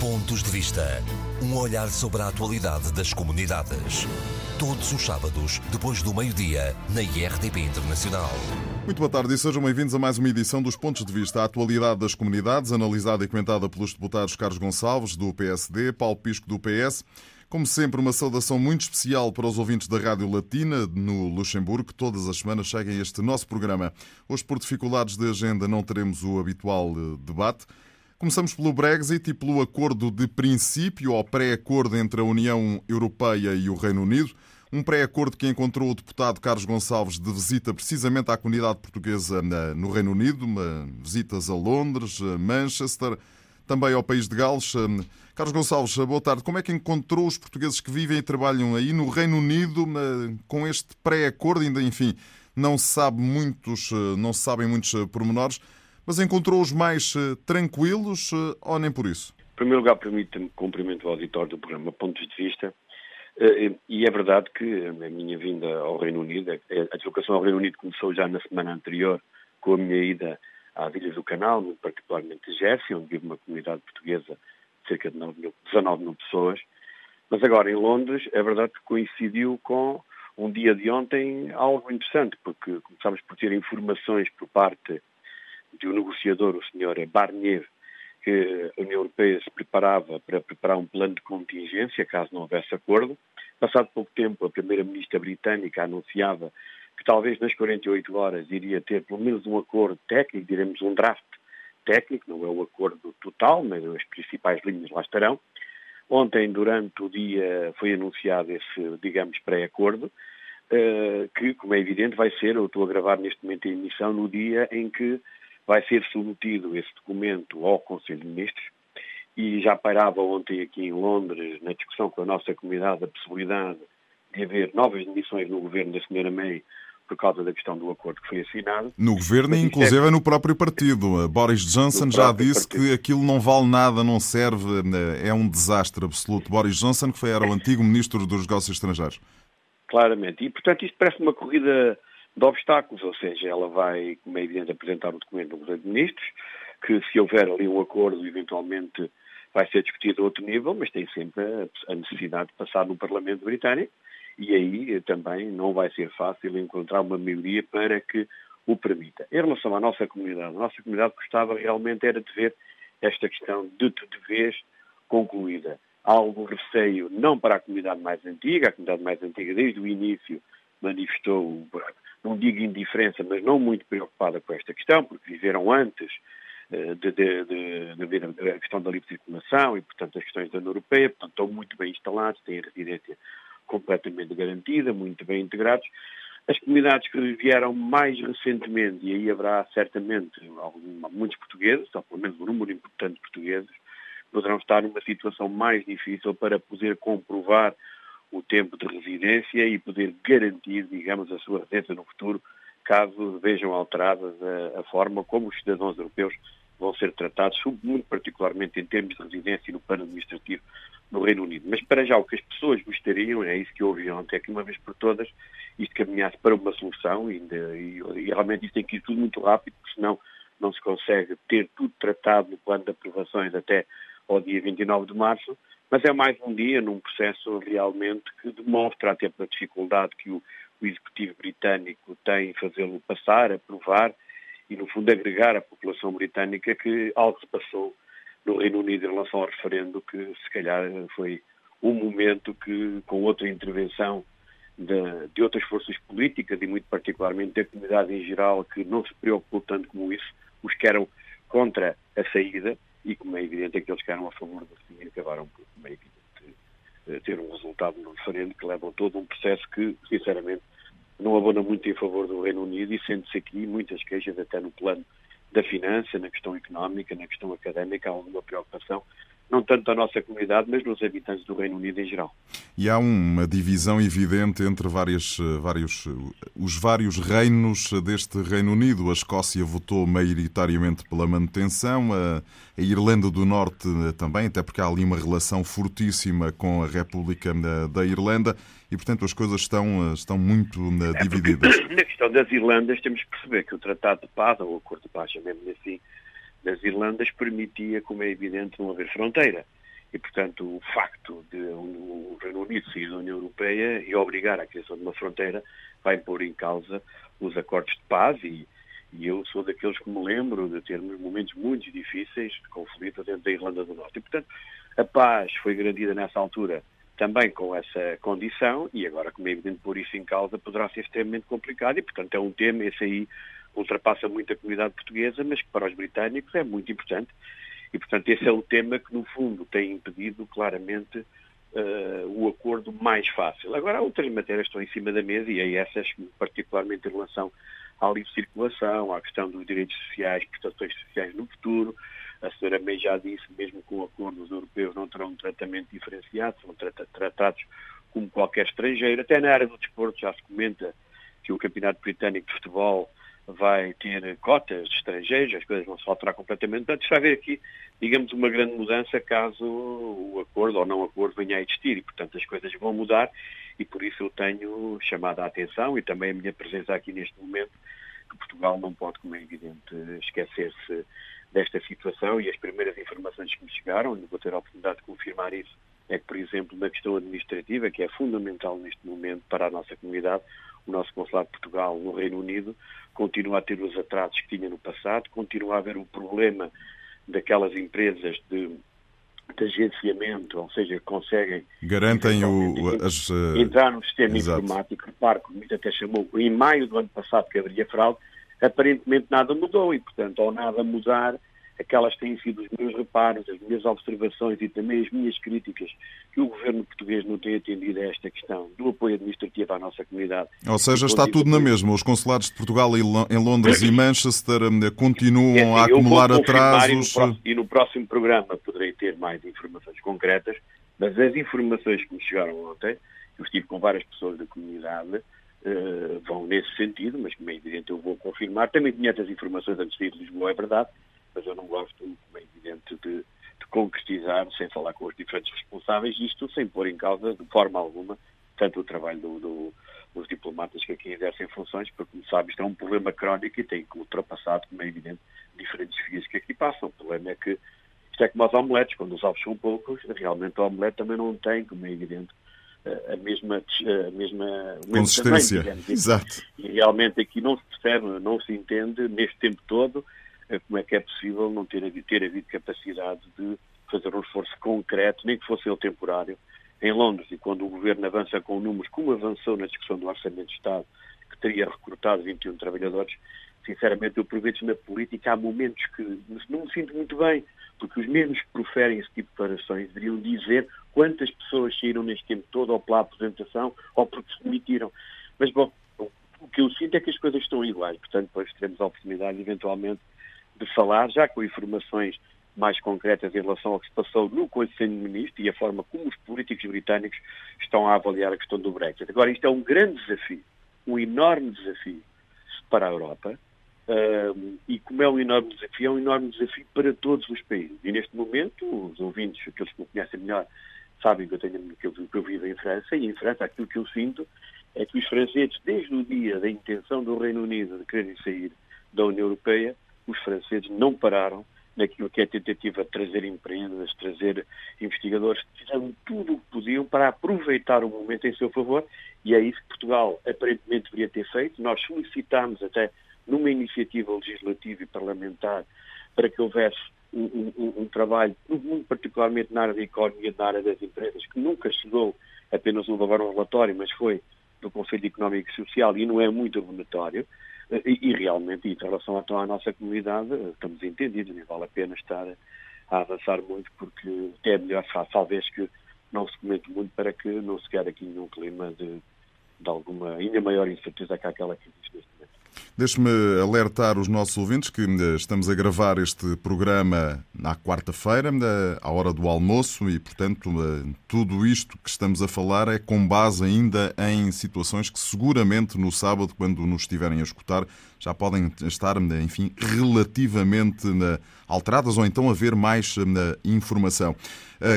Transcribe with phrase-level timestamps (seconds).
[0.00, 1.02] Pontos de Vista.
[1.42, 4.06] Um olhar sobre a atualidade das comunidades.
[4.56, 8.30] Todos os sábados, depois do meio-dia, na IRTP Internacional.
[8.84, 11.42] Muito boa tarde e sejam bem-vindos a mais uma edição dos Pontos de Vista.
[11.42, 16.48] A atualidade das comunidades, analisada e comentada pelos deputados Carlos Gonçalves, do PSD, Paulo Pisco,
[16.48, 17.04] do PS.
[17.48, 21.94] Como sempre, uma saudação muito especial para os ouvintes da Rádio Latina no Luxemburgo, que
[21.94, 23.92] todas as semanas seguem este nosso programa.
[24.28, 27.66] Hoje, por dificuldades de agenda, não teremos o habitual eh, debate.
[28.18, 33.70] Começamos pelo Brexit e pelo acordo de princípio ou pré-acordo entre a União Europeia e
[33.70, 34.30] o Reino Unido.
[34.72, 39.92] Um pré-acordo que encontrou o deputado Carlos Gonçalves de visita precisamente à comunidade portuguesa no
[39.92, 40.48] Reino Unido,
[41.00, 43.16] visitas a Londres, a Manchester,
[43.68, 44.74] também ao país de Gales.
[44.74, 45.04] Eh,
[45.36, 46.42] Carlos Gonçalves, boa tarde.
[46.42, 49.86] Como é que encontrou os portugueses que vivem e trabalham aí no Reino Unido
[50.48, 51.60] com este pré-acordo?
[51.60, 52.16] Ainda, enfim,
[52.56, 55.60] não se sabe muitos, eh, não se sabem muitos pormenores,
[56.08, 57.12] mas encontrou-os mais
[57.44, 58.30] tranquilos
[58.62, 59.34] ou nem por isso?
[59.52, 62.72] Em primeiro lugar, permita-me cumprimento o auditório do programa Pontos de Vista
[63.38, 67.58] eh, e é verdade que a minha vinda ao Reino Unido, a deslocação ao Reino
[67.58, 69.20] Unido começou já na semana anterior
[69.60, 70.40] com a minha ida
[70.74, 75.38] às Ilhas do Canal, particularmente Jersey, onde vive uma comunidade portuguesa de cerca de 9
[75.38, 76.58] mil, 19 mil pessoas.
[77.28, 80.00] Mas agora em Londres, é verdade que coincidiu com
[80.38, 85.02] um dia de ontem algo interessante, porque começámos por ter informações por parte
[85.78, 87.06] de um negociador, o Sr.
[87.06, 87.66] Barnier,
[88.22, 92.74] que a União Europeia se preparava para preparar um plano de contingência caso não houvesse
[92.74, 93.16] acordo.
[93.60, 96.52] Passado pouco tempo, a primeira-ministra britânica anunciava
[96.96, 101.22] que talvez nas 48 horas iria ter pelo menos um acordo técnico, diremos um draft
[101.84, 105.38] técnico, não é o acordo total, mas as principais linhas lá estarão.
[106.10, 110.10] Ontem, durante o dia, foi anunciado esse, digamos, pré-acordo,
[110.70, 114.12] eh, que, como é evidente, vai ser, eu estou a gravar neste momento a emissão,
[114.12, 115.20] no dia em que
[115.68, 118.64] vai ser submetido esse documento ao Conselho de Ministros
[119.36, 123.78] e já pairava ontem aqui em Londres, na discussão com a nossa comunidade, a possibilidade
[124.34, 126.30] de haver novas demissões no governo da Sra.
[126.30, 126.64] May
[127.06, 128.92] por causa da questão do acordo que foi assinado.
[128.98, 130.10] No governo e inclusive é...
[130.10, 131.26] no próprio partido.
[131.26, 132.86] Boris Johnson já disse partido.
[132.86, 134.82] que aquilo não vale nada, não serve,
[135.24, 136.50] é um desastre absoluto.
[136.50, 139.18] Boris Johnson, que foi, era o antigo ministro dos negócios estrangeiros.
[139.88, 140.44] Claramente.
[140.44, 141.98] E, portanto, isto parece uma corrida
[142.38, 145.88] de obstáculos, ou seja, ela vai, como é evidente, apresentar um documento no Conselho de
[145.88, 146.26] Ministros,
[146.84, 149.10] que se houver ali um acordo, eventualmente
[149.52, 151.42] vai ser discutido a outro nível, mas tem sempre
[151.88, 153.92] a necessidade de passar no Parlamento Britânico
[154.38, 158.28] e aí eh, também não vai ser fácil encontrar uma maioria para que
[158.66, 159.26] o permita.
[159.32, 162.54] Em relação à nossa comunidade, a nossa comunidade gostava realmente era de ver
[163.02, 164.54] esta questão de, de vez
[165.08, 165.80] concluída.
[166.04, 169.86] Há algum receio, não para a comunidade mais antiga, a comunidade mais antiga desde o
[169.86, 170.40] início
[170.80, 171.66] manifestou
[172.28, 176.10] não digo indiferença, mas não muito preocupada com esta questão, porque viveram antes
[176.70, 180.50] eh, de, de, de, de ver a questão da livre circulação e, portanto, as questões
[180.50, 183.16] da União Europeia, portanto, estão muito bem instalados, têm a residência
[183.66, 185.86] completamente garantida, muito bem integrados.
[186.46, 190.40] As comunidades que vieram mais recentemente, e aí haverá certamente
[191.10, 193.70] muitos portugueses, ou pelo menos um número importante de portugueses,
[194.32, 197.74] poderão estar numa situação mais difícil para poder comprovar
[198.30, 202.42] o tempo de residência e poder garantir, digamos, a sua residência no futuro,
[202.84, 204.34] caso vejam alteradas
[204.76, 206.34] a, forma como os cidadãos europeus
[206.78, 210.62] vão ser tratados, muito particularmente em termos de residência no plano administrativo
[211.10, 211.66] no Reino Unido.
[211.68, 214.50] Mas para já o que as pessoas gostariam, é isso que ouvi ontem, é que
[214.50, 215.28] uma vez por todas
[215.78, 219.40] isto caminhasse para uma solução e, e, e realmente isto tem que ir tudo muito
[219.40, 220.18] rápido, porque senão
[220.60, 223.86] não se consegue ter tudo tratado no plano de aprovações até
[224.28, 225.56] ao dia 29 de março
[225.90, 230.42] mas é mais um dia num processo realmente que demonstra até pela dificuldade que o,
[230.80, 234.14] o Executivo britânico tem em fazê-lo passar, aprovar
[234.68, 237.94] e, no fundo, agregar à população britânica que algo se passou
[238.44, 240.82] no Reino Unido em relação ao referendo, que se calhar
[241.14, 241.42] foi
[241.82, 244.24] um momento que, com outra intervenção
[244.76, 249.14] de, de, outras forças políticas e muito particularmente da comunidade em geral, que não se
[249.14, 251.08] preocupou tanto como isso, os que eram
[251.48, 252.76] contra a saída,
[253.08, 255.92] e como é evidente aqueles que eram a favor do fim acabaram por, como é
[255.92, 256.56] evidente,
[257.08, 260.62] eh, ter um resultado no referendo que leva a todo um processo que, sinceramente,
[261.18, 264.70] não abona muito em favor do Reino Unido e sente-se aqui muitas queixas até no
[264.70, 265.04] plano
[265.50, 269.02] da finança, na questão económica, na questão académica, há alguma preocupação
[269.50, 272.34] não tanto da nossa comunidade, mas dos habitantes do Reino Unido em geral.
[272.76, 276.10] E há uma divisão evidente entre várias, eh, vários, eh,
[276.54, 279.08] os vários reinos deste Reino Unido.
[279.08, 282.42] A Escócia votou maioritariamente pela manutenção, a,
[282.76, 286.86] a Irlanda do Norte eh, também, até porque há ali uma relação fortíssima com a
[286.86, 288.54] República da, da Irlanda
[288.92, 291.78] e, portanto, as coisas estão, estão muito é divididas.
[291.88, 295.02] Na questão das Irlandas, temos que perceber que o Tratado de Paz, ou o Acordo
[295.02, 296.00] de Paz, chamemos assim,
[296.62, 299.64] das Irlandas permitia, como é evidente, não haver fronteira.
[300.12, 304.66] e, portanto, o facto de o Reino Unido sair da União Europeia e obrigar a
[304.66, 305.62] criação de uma fronteira
[306.02, 307.02] vai pôr em causa
[307.38, 308.66] os acordos de paz e,
[309.12, 313.42] e eu sou daqueles que me lembro de termos momentos muito difíceis de conflito dentro
[313.42, 314.18] da Irlanda do Norte.
[314.18, 314.46] E, portanto,
[314.96, 316.82] a paz foi garantida nessa altura
[317.18, 321.00] também com essa condição e agora, como é evidente, pôr isso em causa poderá ser
[321.00, 323.28] extremamente complicado e, portanto, é um tema, esse aí
[323.74, 327.30] ultrapassa muito a comunidade portuguesa, mas que para os britânicos é muito importante
[327.92, 332.92] e, portanto, esse é o tema que, no fundo, tem impedido claramente uh, o acordo
[332.92, 333.74] mais fácil.
[333.74, 336.06] Agora, outras matérias estão em cima da mesa e aí essas,
[336.38, 337.50] particularmente em relação
[338.00, 341.94] à livre circulação, à questão dos direitos sociais, prestações sociais no futuro.
[342.42, 345.88] A senhora May já disse, mesmo com o acordo, os europeus não terão um tratamento
[345.90, 346.74] diferenciado, são
[347.12, 347.64] tratados
[348.10, 349.22] como qualquer estrangeiro.
[349.22, 350.94] Até na área do desporto já se comenta
[351.42, 353.10] que o Campeonato Britânico de Futebol
[353.48, 356.84] vai ter cotas de estrangeiros, as coisas vão se alterar completamente.
[356.84, 357.60] Portanto, está a haver aqui,
[358.00, 362.36] digamos, uma grande mudança caso o acordo ou não acordo venha a existir e, portanto,
[362.36, 363.30] as coisas vão mudar
[363.78, 367.34] e por isso eu tenho chamado a atenção e também a minha presença aqui neste
[367.40, 367.70] momento
[368.28, 371.06] que Portugal não pode, como é evidente, esquecer-se
[371.50, 375.04] desta situação e as primeiras informações que me chegaram, e vou ter a oportunidade de
[375.04, 375.74] confirmar isso,
[376.10, 379.96] é que, por exemplo, na questão administrativa, que é fundamental neste momento para a nossa
[379.96, 380.42] comunidade,
[380.88, 382.74] o nosso consulado de Portugal no Reino Unido
[383.14, 386.70] continua a ter os atrasos que tinha no passado, continua a haver o problema
[387.26, 388.70] daquelas empresas de,
[389.56, 393.56] de agenciamento, ou seja, conseguem garantem o, as, uh...
[393.56, 394.62] entrar no sistema Exato.
[394.62, 398.18] informático, repare que o até chamou em maio do ano passado que haveria fraude,
[398.62, 401.34] aparentemente nada mudou e, portanto, ao nada mudar,
[401.78, 405.88] aquelas têm sido os meus reparos, as minhas observações e também as minhas críticas
[406.32, 410.04] que o governo português não tem atendido a esta questão do apoio administrativo à nossa
[410.04, 410.48] comunidade.
[410.66, 411.92] Ou seja, está tudo na mesma.
[411.92, 416.90] Os consulados de Portugal em Londres e Manchester eh, continuam é, assim, a acumular atrasos.
[416.90, 420.56] E no, próximo, e no próximo programa poderei ter mais informações concretas,
[420.98, 422.96] mas as informações que me chegaram ontem,
[423.38, 425.22] eu estive com várias pessoas da comunidade,
[425.60, 428.70] Uh, vão nesse sentido, mas como é evidente eu vou confirmar.
[428.70, 430.88] Também tinha essas informações antes de ir de Lisboa, é verdade,
[431.38, 435.52] mas eu não gosto, como é evidente, de, de concretizar, sem falar com os diferentes
[435.52, 438.18] responsáveis, isto sem pôr em causa, de forma alguma,
[438.56, 439.74] tanto o trabalho do, do,
[440.14, 443.64] dos diplomatas que aqui exercem funções, porque, como sabe, isto é um problema crónico e
[443.64, 445.20] tem ultrapassado, como é evidente,
[445.56, 446.88] diferentes vias que aqui passam.
[446.88, 447.56] O problema é que
[448.10, 451.36] isto é como as omeletes, quando os ovos são poucos, realmente a omelete também não
[451.36, 452.34] tem, como é evidente,
[453.12, 453.62] a mesma,
[454.06, 455.62] a mesma consistência.
[455.62, 456.42] Tamanho, Exato.
[456.58, 460.17] E realmente aqui não se percebe, não se entende, neste tempo todo, eh,
[460.66, 463.58] como é que é possível não ter, ter havido capacidade de
[463.90, 466.38] fazer um esforço concreto, nem que fosse ele temporário,
[466.80, 467.30] em Londres.
[467.30, 470.86] E quando o Governo avança com números, como avançou na discussão do Orçamento de Estado,
[471.30, 473.14] que teria recrutado 21 trabalhadores,
[473.64, 476.02] sinceramente eu aproveito na política, há momentos que
[476.48, 477.44] não me sinto muito bem,
[477.78, 482.26] porque os mesmos que proferem esse tipo de declarações deveriam dizer quantas pessoas saíram neste
[482.26, 484.90] tempo todo, ou pela apresentação, ou porque se demitiram.
[485.38, 485.72] Mas, bom,
[486.40, 489.40] o que eu sinto é que as coisas estão iguais, portanto, depois teremos a oportunidade,
[489.40, 490.00] eventualmente,
[490.58, 492.18] de falar, já com informações
[492.56, 495.84] mais concretas em relação ao que se passou no Conselho de Ministros e a forma
[495.84, 497.18] como os políticos britânicos
[497.60, 499.08] estão a avaliar a questão do Brexit.
[499.08, 500.42] Agora, isto é um grande desafio,
[500.86, 502.02] um enorme desafio
[502.68, 503.38] para a Europa,
[503.88, 507.78] um, e como é um enorme desafio, é um enorme desafio para todos os países.
[507.84, 510.44] E neste momento, os ouvintes, aqueles que me conhecem melhor,
[511.00, 513.68] sabem que eu, tenho, que eu, que eu vivo em França, e em França aquilo
[513.68, 514.26] que eu sinto
[514.74, 518.52] é que os franceses, desde o dia da intenção do Reino Unido de quererem sair
[518.92, 519.74] da União Europeia,
[520.08, 521.44] os franceses não pararam
[521.76, 524.44] naquilo que é a tentativa de trazer empresas, trazer
[524.80, 528.84] investigadores, fizeram tudo o que podiam para aproveitar o momento em seu favor
[529.24, 531.62] e é isso que Portugal aparentemente deveria ter feito.
[531.62, 532.90] Nós solicitámos até
[533.26, 535.64] numa iniciativa legislativa e parlamentar
[536.16, 536.78] para que houvesse
[537.12, 541.38] um, um, um trabalho, muito particularmente na área da economia, na área das empresas, que
[541.38, 542.16] nunca chegou
[542.52, 544.20] apenas um um relatório, mas foi
[544.60, 547.26] do Conselho Económico e Social e não é muito abonatório.
[547.70, 552.26] E, realmente, em relação então, à nossa comunidade, estamos entendidos, nem vale a pena estar
[552.90, 555.68] a avançar muito, porque é melhor, talvez, que
[556.10, 559.02] não se comente muito para que não se quede aqui nenhum clima de,
[559.60, 562.17] de alguma ainda maior incerteza que aquela que existe neste momento.
[562.78, 563.10] Deixe-me
[563.42, 568.88] alertar os nossos ouvintes que eh, estamos a gravar este programa na quarta-feira, eh, à
[568.88, 573.44] hora do almoço, e, portanto, eh, tudo isto que estamos a falar é com base
[573.44, 577.66] ainda em situações que seguramente no sábado, quando nos estiverem a escutar,
[577.98, 580.86] já podem estar, enfim, relativamente
[581.48, 582.94] alteradas ou então haver mais
[583.44, 584.14] informação.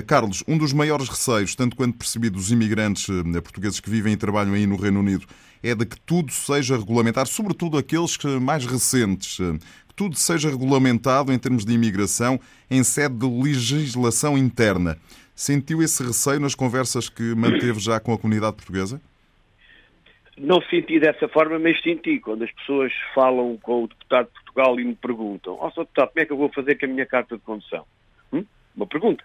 [0.08, 3.06] Carlos, um dos maiores receios, tanto quanto percebi, dos imigrantes
[3.44, 5.28] portugueses que vivem e trabalham aí no Reino Unido
[5.64, 11.40] é de que tudo seja regulamentar, sobretudo aqueles mais recentes, que tudo seja regulamentado em
[11.40, 12.40] termos de imigração
[12.70, 14.98] em sede de legislação interna.
[15.36, 19.02] Sentiu esse receio nas conversas que manteve já com a comunidade portuguesa?
[20.38, 24.80] Não senti dessa forma, mas senti quando as pessoas falam com o deputado de Portugal
[24.80, 25.82] e me perguntam: Ó, oh, Sr.
[25.82, 27.86] Deputado, como é que eu vou fazer com a minha carta de condução?
[28.34, 28.46] Hum?
[28.76, 29.24] Uma pergunta.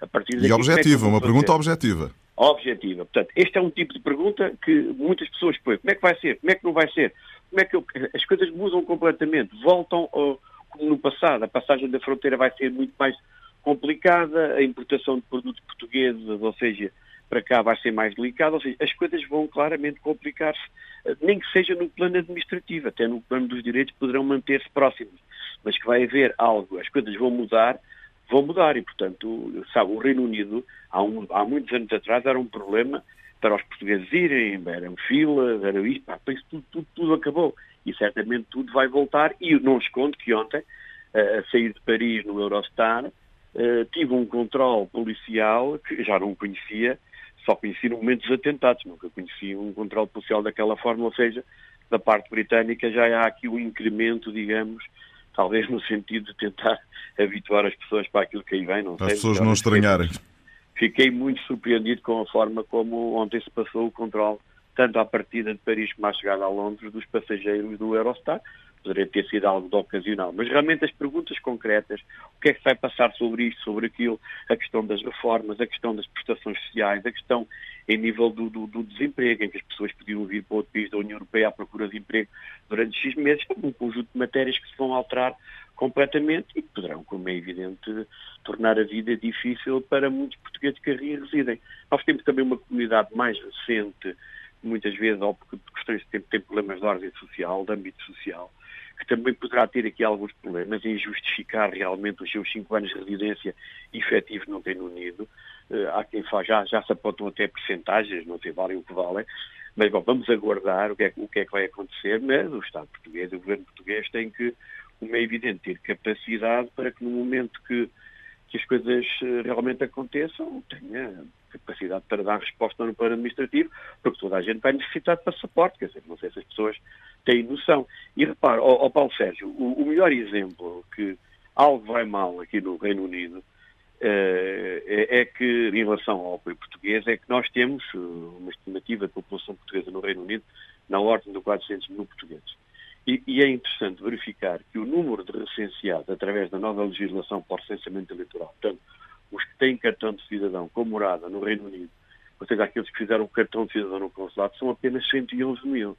[0.00, 2.10] A partir daqui, e objetiva, é uma pergunta objetiva.
[2.50, 3.04] Objetiva.
[3.04, 5.78] Portanto, este é um tipo de pergunta que muitas pessoas põem.
[5.78, 6.40] Como é que vai ser?
[6.40, 7.14] Como é que não vai ser?
[7.48, 7.84] Como é que eu...
[8.14, 9.54] As coisas mudam completamente.
[9.62, 10.40] Voltam ao...
[10.70, 11.44] como no passado.
[11.44, 13.16] A passagem da fronteira vai ser muito mais
[13.62, 16.90] complicada, a importação de produtos portugueses, ou seja,
[17.28, 20.60] para cá vai ser mais delicada, ou seja, as coisas vão claramente complicar-se,
[21.20, 25.14] nem que seja no plano administrativo, até no plano dos direitos poderão manter-se próximos,
[25.64, 27.78] mas que vai haver algo, as coisas vão mudar,
[28.30, 32.38] vão mudar e, portanto, sabe, o Reino Unido, há, um, há muitos anos atrás, era
[32.38, 33.02] um problema
[33.40, 37.54] para os portugueses irem, eram filas, era isto, pá, isso tudo, tudo, tudo, acabou.
[37.84, 39.34] E certamente tudo vai voltar.
[39.40, 40.62] E não escondo que ontem,
[41.12, 43.10] a sair de Paris no Eurostar,
[43.90, 46.98] tive um controle policial que já não conhecia,
[47.44, 51.44] só conheci no momento dos atentados, nunca conheci um controle policial daquela forma, ou seja,
[51.90, 54.84] da parte britânica já há aqui um incremento, digamos,
[55.34, 56.78] talvez no sentido de tentar
[57.18, 60.10] habituar as pessoas para aquilo que aí vem, não As sei, pessoas não estranharem.
[60.76, 64.38] Fiquei muito surpreendido com a forma como ontem se passou o controle,
[64.74, 68.40] tanto à partida de Paris como à chegada a Londres, dos passageiros do Eurostar.
[68.82, 70.32] Poderia ter sido algo de ocasional.
[70.32, 72.00] Mas realmente as perguntas concretas,
[72.36, 75.66] o que é que vai passar sobre isto, sobre aquilo, a questão das reformas, a
[75.66, 77.46] questão das prestações sociais, a questão
[77.88, 80.90] em nível do, do, do, desemprego, em que as pessoas podiam vir para outro país
[80.90, 82.28] da União Europeia à procura de emprego
[82.68, 85.34] durante X meses, um conjunto de matérias que se vão alterar
[85.74, 88.06] completamente e que poderão, como é evidente,
[88.44, 91.60] tornar a vida difícil para muitos portugueses que ali residem.
[91.90, 94.16] Nós temos também uma comunidade mais recente,
[94.62, 98.52] muitas vezes, ou porque questões de tempo, tem problemas de ordem social, de âmbito social,
[99.02, 102.98] que também poderá ter aqui alguns problemas em justificar realmente os seus cinco anos de
[102.98, 103.54] residência
[103.92, 105.28] efetivos no Reino Unido.
[105.68, 108.92] Uh, há quem faz, já, já se apontam até percentagens, não sei, valem o que
[108.92, 109.26] valem,
[109.74, 112.60] mas bom, vamos aguardar o que, é, o que é que vai acontecer, mas o
[112.60, 114.54] Estado português, o governo português tem que,
[115.00, 117.90] como é evidente, ter capacidade para que no momento que,
[118.48, 123.70] que as coisas eh, realmente aconteçam, tenha capacidade para dar resposta no plano administrativo,
[124.02, 126.76] porque toda a gente vai necessitar de passaporte, quer dizer, não sei se as pessoas
[127.24, 127.86] têm noção.
[128.16, 131.16] E repare, ó, Paulo Sérgio, o, o, melhor exemplo que
[131.54, 133.44] algo vai mal aqui no Reino Unido uh,
[134.00, 139.06] é, é, que, em relação ao apoio português, é que nós temos eh, uma estimativa
[139.06, 140.44] de população portuguesa no Reino Unido
[140.88, 142.56] na ordem de 400 mil portugueses.
[143.06, 147.56] E, e, é interessante verificar que o número de recenseados através da nova legislação para
[147.56, 148.80] o recenseamento eleitoral, portanto,
[149.32, 151.90] os que têm cartão de cidadão com morada no Reino Unido,
[152.38, 155.96] ou seja, aqueles que fizeram o cartão de cidadão no consulado, são apenas 111 mil.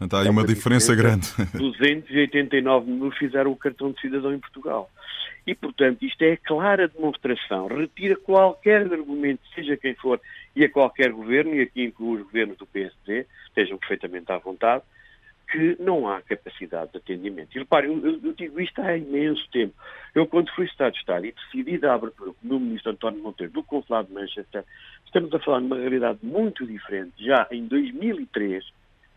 [0.00, 1.58] Então há aí é uma, uma diferença, diferença grande.
[1.58, 4.90] 289 mil fizeram o cartão de cidadão em Portugal.
[5.46, 10.20] E, portanto, isto é a clara demonstração, retira qualquer argumento, seja quem for,
[10.56, 14.82] e a qualquer governo, e aqui inclui os governos do PSD, estejam perfeitamente à vontade,
[15.54, 17.54] que não há capacidade de atendimento.
[17.54, 19.72] E repare, eu, eu, digo isto há imenso tempo.
[20.12, 23.22] Eu, quando fui Estado de Estado e decidi dar abertura com o meu ministro António
[23.22, 24.64] Monteiro do Consulado de Manchester,
[25.06, 27.24] estamos a falar de uma realidade muito diferente.
[27.24, 28.64] Já em 2003,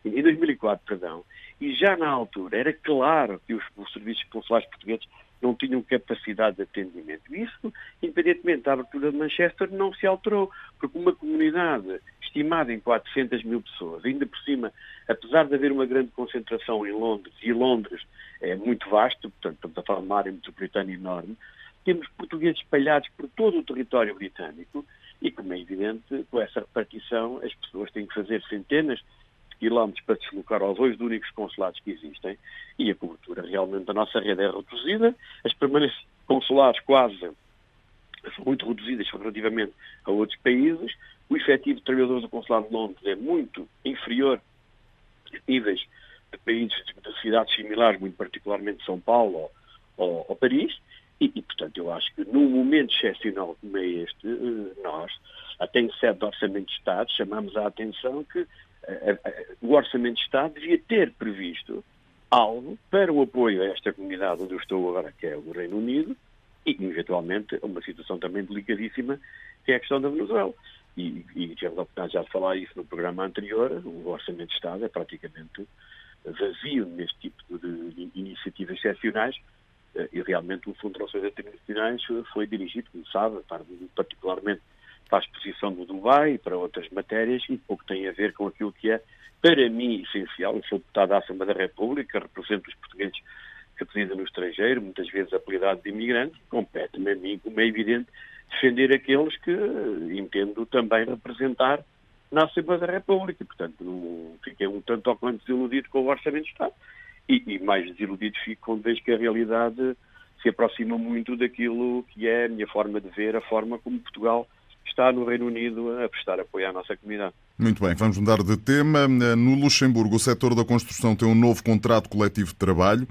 [0.05, 1.23] em 2004, perdão,
[1.59, 5.07] e já na altura era claro que os, os serviços consulares portugueses
[5.41, 7.33] não tinham capacidade de atendimento.
[7.33, 13.43] Isso, independentemente da abertura de Manchester, não se alterou, porque uma comunidade estimada em 400
[13.43, 14.71] mil pessoas, ainda por cima,
[15.07, 18.01] apesar de haver uma grande concentração em Londres, e Londres
[18.41, 21.37] é muito vasto, portanto, estamos a falar de uma área metropolitana enorme,
[21.83, 24.85] temos portugueses espalhados por todo o território britânico
[25.21, 29.01] e, como é evidente, com essa repartição as pessoas têm que fazer centenas
[29.59, 32.37] quilómetros para deslocar aos dois únicos consulados que existem
[32.77, 35.15] e a cobertura realmente da nossa rede é reduzida.
[35.43, 37.19] As permanências consulares quase
[38.35, 39.73] são muito reduzidas relativamente
[40.05, 40.93] a outros países.
[41.29, 44.41] O efetivo de trabalhadores do Consulado de Londres é muito inferior
[45.33, 45.81] a níveis
[46.31, 49.49] de países, de cidades similares, muito particularmente São Paulo
[49.97, 50.77] ou, ou, Paris.
[51.19, 55.11] E, e, portanto, eu acho que num momento excepcional como é este, eh, nós,
[55.59, 58.45] até em sede de Orçamento de Estado, chamamos a atenção que
[59.61, 61.83] o Orçamento de Estado devia ter previsto
[62.29, 65.77] algo para o apoio a esta comunidade onde eu estou agora, que é o Reino
[65.77, 66.15] Unido,
[66.65, 69.19] e, eventualmente, uma situação também delicadíssima,
[69.65, 70.53] que é a questão da Venezuela.
[70.97, 74.55] E, e tivemos a oportunidade já de falar isso no programa anterior, o Orçamento de
[74.55, 75.67] Estado é praticamente
[76.25, 79.35] vazio neste tipo de, de iniciativas excepcionais,
[79.95, 82.01] eh, e realmente o Fundo de Relações Internacionais
[82.33, 83.37] foi dirigido, como sabe,
[83.95, 84.61] particularmente
[85.07, 88.47] para a exposição do Dubai e para outras matérias e pouco tem a ver com
[88.47, 89.01] aquilo que é,
[89.41, 90.55] para mim, essencial.
[90.55, 93.19] Eu sou deputado da Assembleia da República, represento os portugueses
[93.79, 98.07] resida no estrangeiro, muitas vezes apelidado de imigrante, compete-me a mim, como é evidente,
[98.49, 99.51] defender aqueles que
[100.11, 101.83] entendo também representar
[102.31, 103.45] na Assembleia da República.
[103.45, 106.73] Portanto, não, fiquei um tanto ou quanto desiludido com o Orçamento de Estado.
[107.29, 109.95] E, e mais desiludido fico quando vejo que a realidade
[110.41, 114.47] se aproxima muito daquilo que é a minha forma de ver, a forma como Portugal
[114.97, 117.33] está no Reino Unido a prestar apoio à nossa comunidade.
[117.57, 119.07] Muito bem, vamos mudar de tema.
[119.07, 123.07] No Luxemburgo, o setor da construção tem um novo contrato coletivo de trabalho.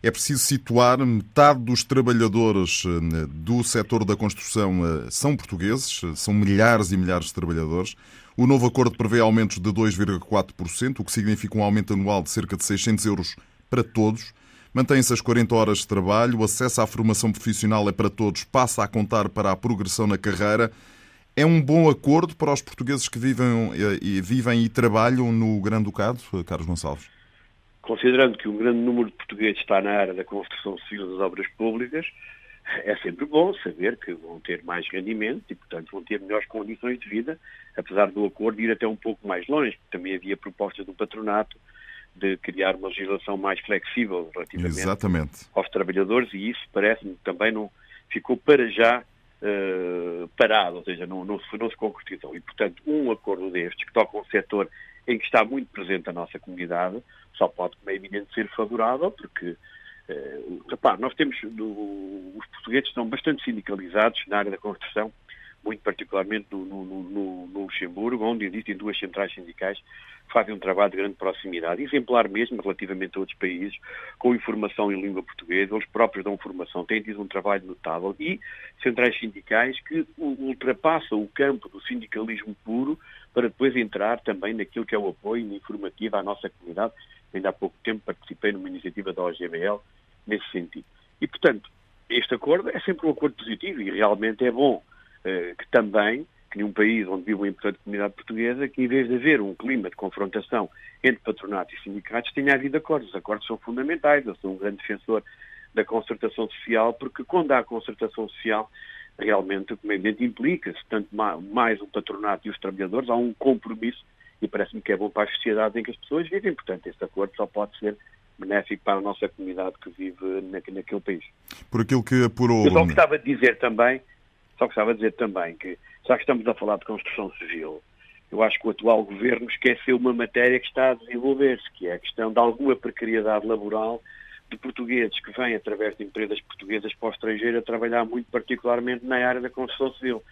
[0.00, 6.34] É preciso situar metade dos trabalhadores eh, do setor da construção eh, são portugueses, são
[6.34, 7.96] milhares e milhares de trabalhadores.
[8.36, 12.54] O novo acordo prevê aumentos de 2,4%, o que significa um aumento anual de cerca
[12.54, 13.36] de 600 euros
[13.70, 14.34] para todos.
[14.74, 18.84] Mantém-se as 40 horas de trabalho, o acesso à formação profissional é para todos, passa
[18.84, 20.70] a contar para a progressão na carreira.
[21.36, 25.60] É um bom acordo para os portugueses que vivem eh, e, vivem e trabalham no
[25.60, 27.10] Grande Ducado, Carlos Gonçalves?
[27.82, 31.46] Considerando que um grande número de portugueses está na área da construção civil das obras
[31.56, 32.06] públicas,
[32.84, 37.00] é sempre bom saber que vão ter mais rendimento e, portanto, vão ter melhores condições
[37.00, 37.38] de vida,
[37.76, 39.76] apesar do acordo ir até um pouco mais longe.
[39.90, 41.58] Também havia propostas do patronato
[42.14, 45.46] de criar uma legislação mais flexível relativamente Exatamente.
[45.52, 47.68] aos trabalhadores e isso parece-me também não
[48.08, 49.02] ficou para já
[49.44, 52.34] uh, parado, ou seja, não, não, se, não se concretizou.
[52.34, 54.68] E, portanto, um acordo destes, que toca um setor
[55.06, 57.02] em que está muito presente a nossa comunidade,
[57.34, 59.50] só pode, como é evidente, ser favorável, porque
[60.08, 65.12] uh, nós temos, do, os portugueses estão bastante sindicalizados na área da construção,
[65.64, 70.58] muito particularmente no, no, no, no, Luxemburgo, onde existem duas centrais sindicais que fazem um
[70.58, 73.76] trabalho de grande proximidade, exemplar mesmo relativamente a outros países,
[74.18, 78.40] com informação em língua portuguesa, eles próprios dão formação, têm tido um trabalho notável, e
[78.82, 82.98] centrais sindicais que ultrapassam o campo do sindicalismo puro
[83.32, 86.92] para depois entrar também naquilo que é o apoio informativo à nossa comunidade.
[87.32, 89.80] Ainda há pouco tempo participei numa iniciativa da OGBL
[90.26, 90.84] nesse sentido.
[91.20, 91.68] E, portanto,
[92.08, 94.82] este acordo é sempre um acordo positivo e realmente é bom
[95.24, 99.16] que também, que num país onde vive uma importante comunidade portuguesa, que em vez de
[99.16, 100.70] haver um clima de confrontação
[101.02, 103.08] entre patronatos e sindicatos, tenha havido acordos.
[103.08, 104.26] Os acordos são fundamentais.
[104.26, 105.22] Eu sou um grande defensor
[105.74, 108.70] da concertação social, porque quando há concertação social,
[109.18, 114.04] realmente, como é evidente, implica-se tanto mais o patronato e os trabalhadores, há um compromisso
[114.40, 116.54] e parece-me que é bom para a sociedade em que as pessoas vivem.
[116.54, 117.96] Portanto, este acordo só pode ser
[118.38, 121.24] benéfico para a nossa comunidade que vive naquele país.
[121.70, 122.64] Por aquilo que apurou...
[122.66, 124.00] Eu só gostava de dizer também
[124.58, 127.82] só gostava de dizer também que, já que estamos a falar de construção civil,
[128.30, 131.94] eu acho que o atual governo esqueceu uma matéria que está a desenvolver-se, que é
[131.94, 134.02] a questão de alguma precariedade laboral
[134.50, 139.04] de portugueses que vêm através de empresas portuguesas para o estrangeiro a trabalhar muito particularmente
[139.04, 140.22] na área da construção civil.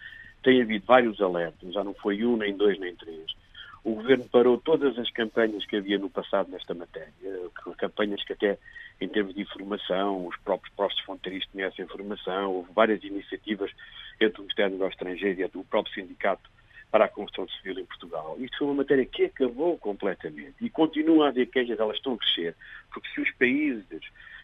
[0.43, 3.25] Tem havido vários alertas, já não foi um, nem dois, nem três.
[3.83, 7.11] O governo parou todas as campanhas que havia no passado nesta matéria,
[7.77, 8.57] campanhas que até
[9.01, 13.71] em termos de informação, os próprios postos fronteiristas conhecem a informação, houve várias iniciativas
[14.21, 16.49] entre o Ministério do Estrangeiro e o próprio sindicato
[16.89, 18.37] para a construção civil em Portugal.
[18.39, 22.17] Isto foi uma matéria que acabou completamente e continua a haver queixas, elas estão a
[22.17, 22.55] crescer,
[22.93, 24.01] porque se os países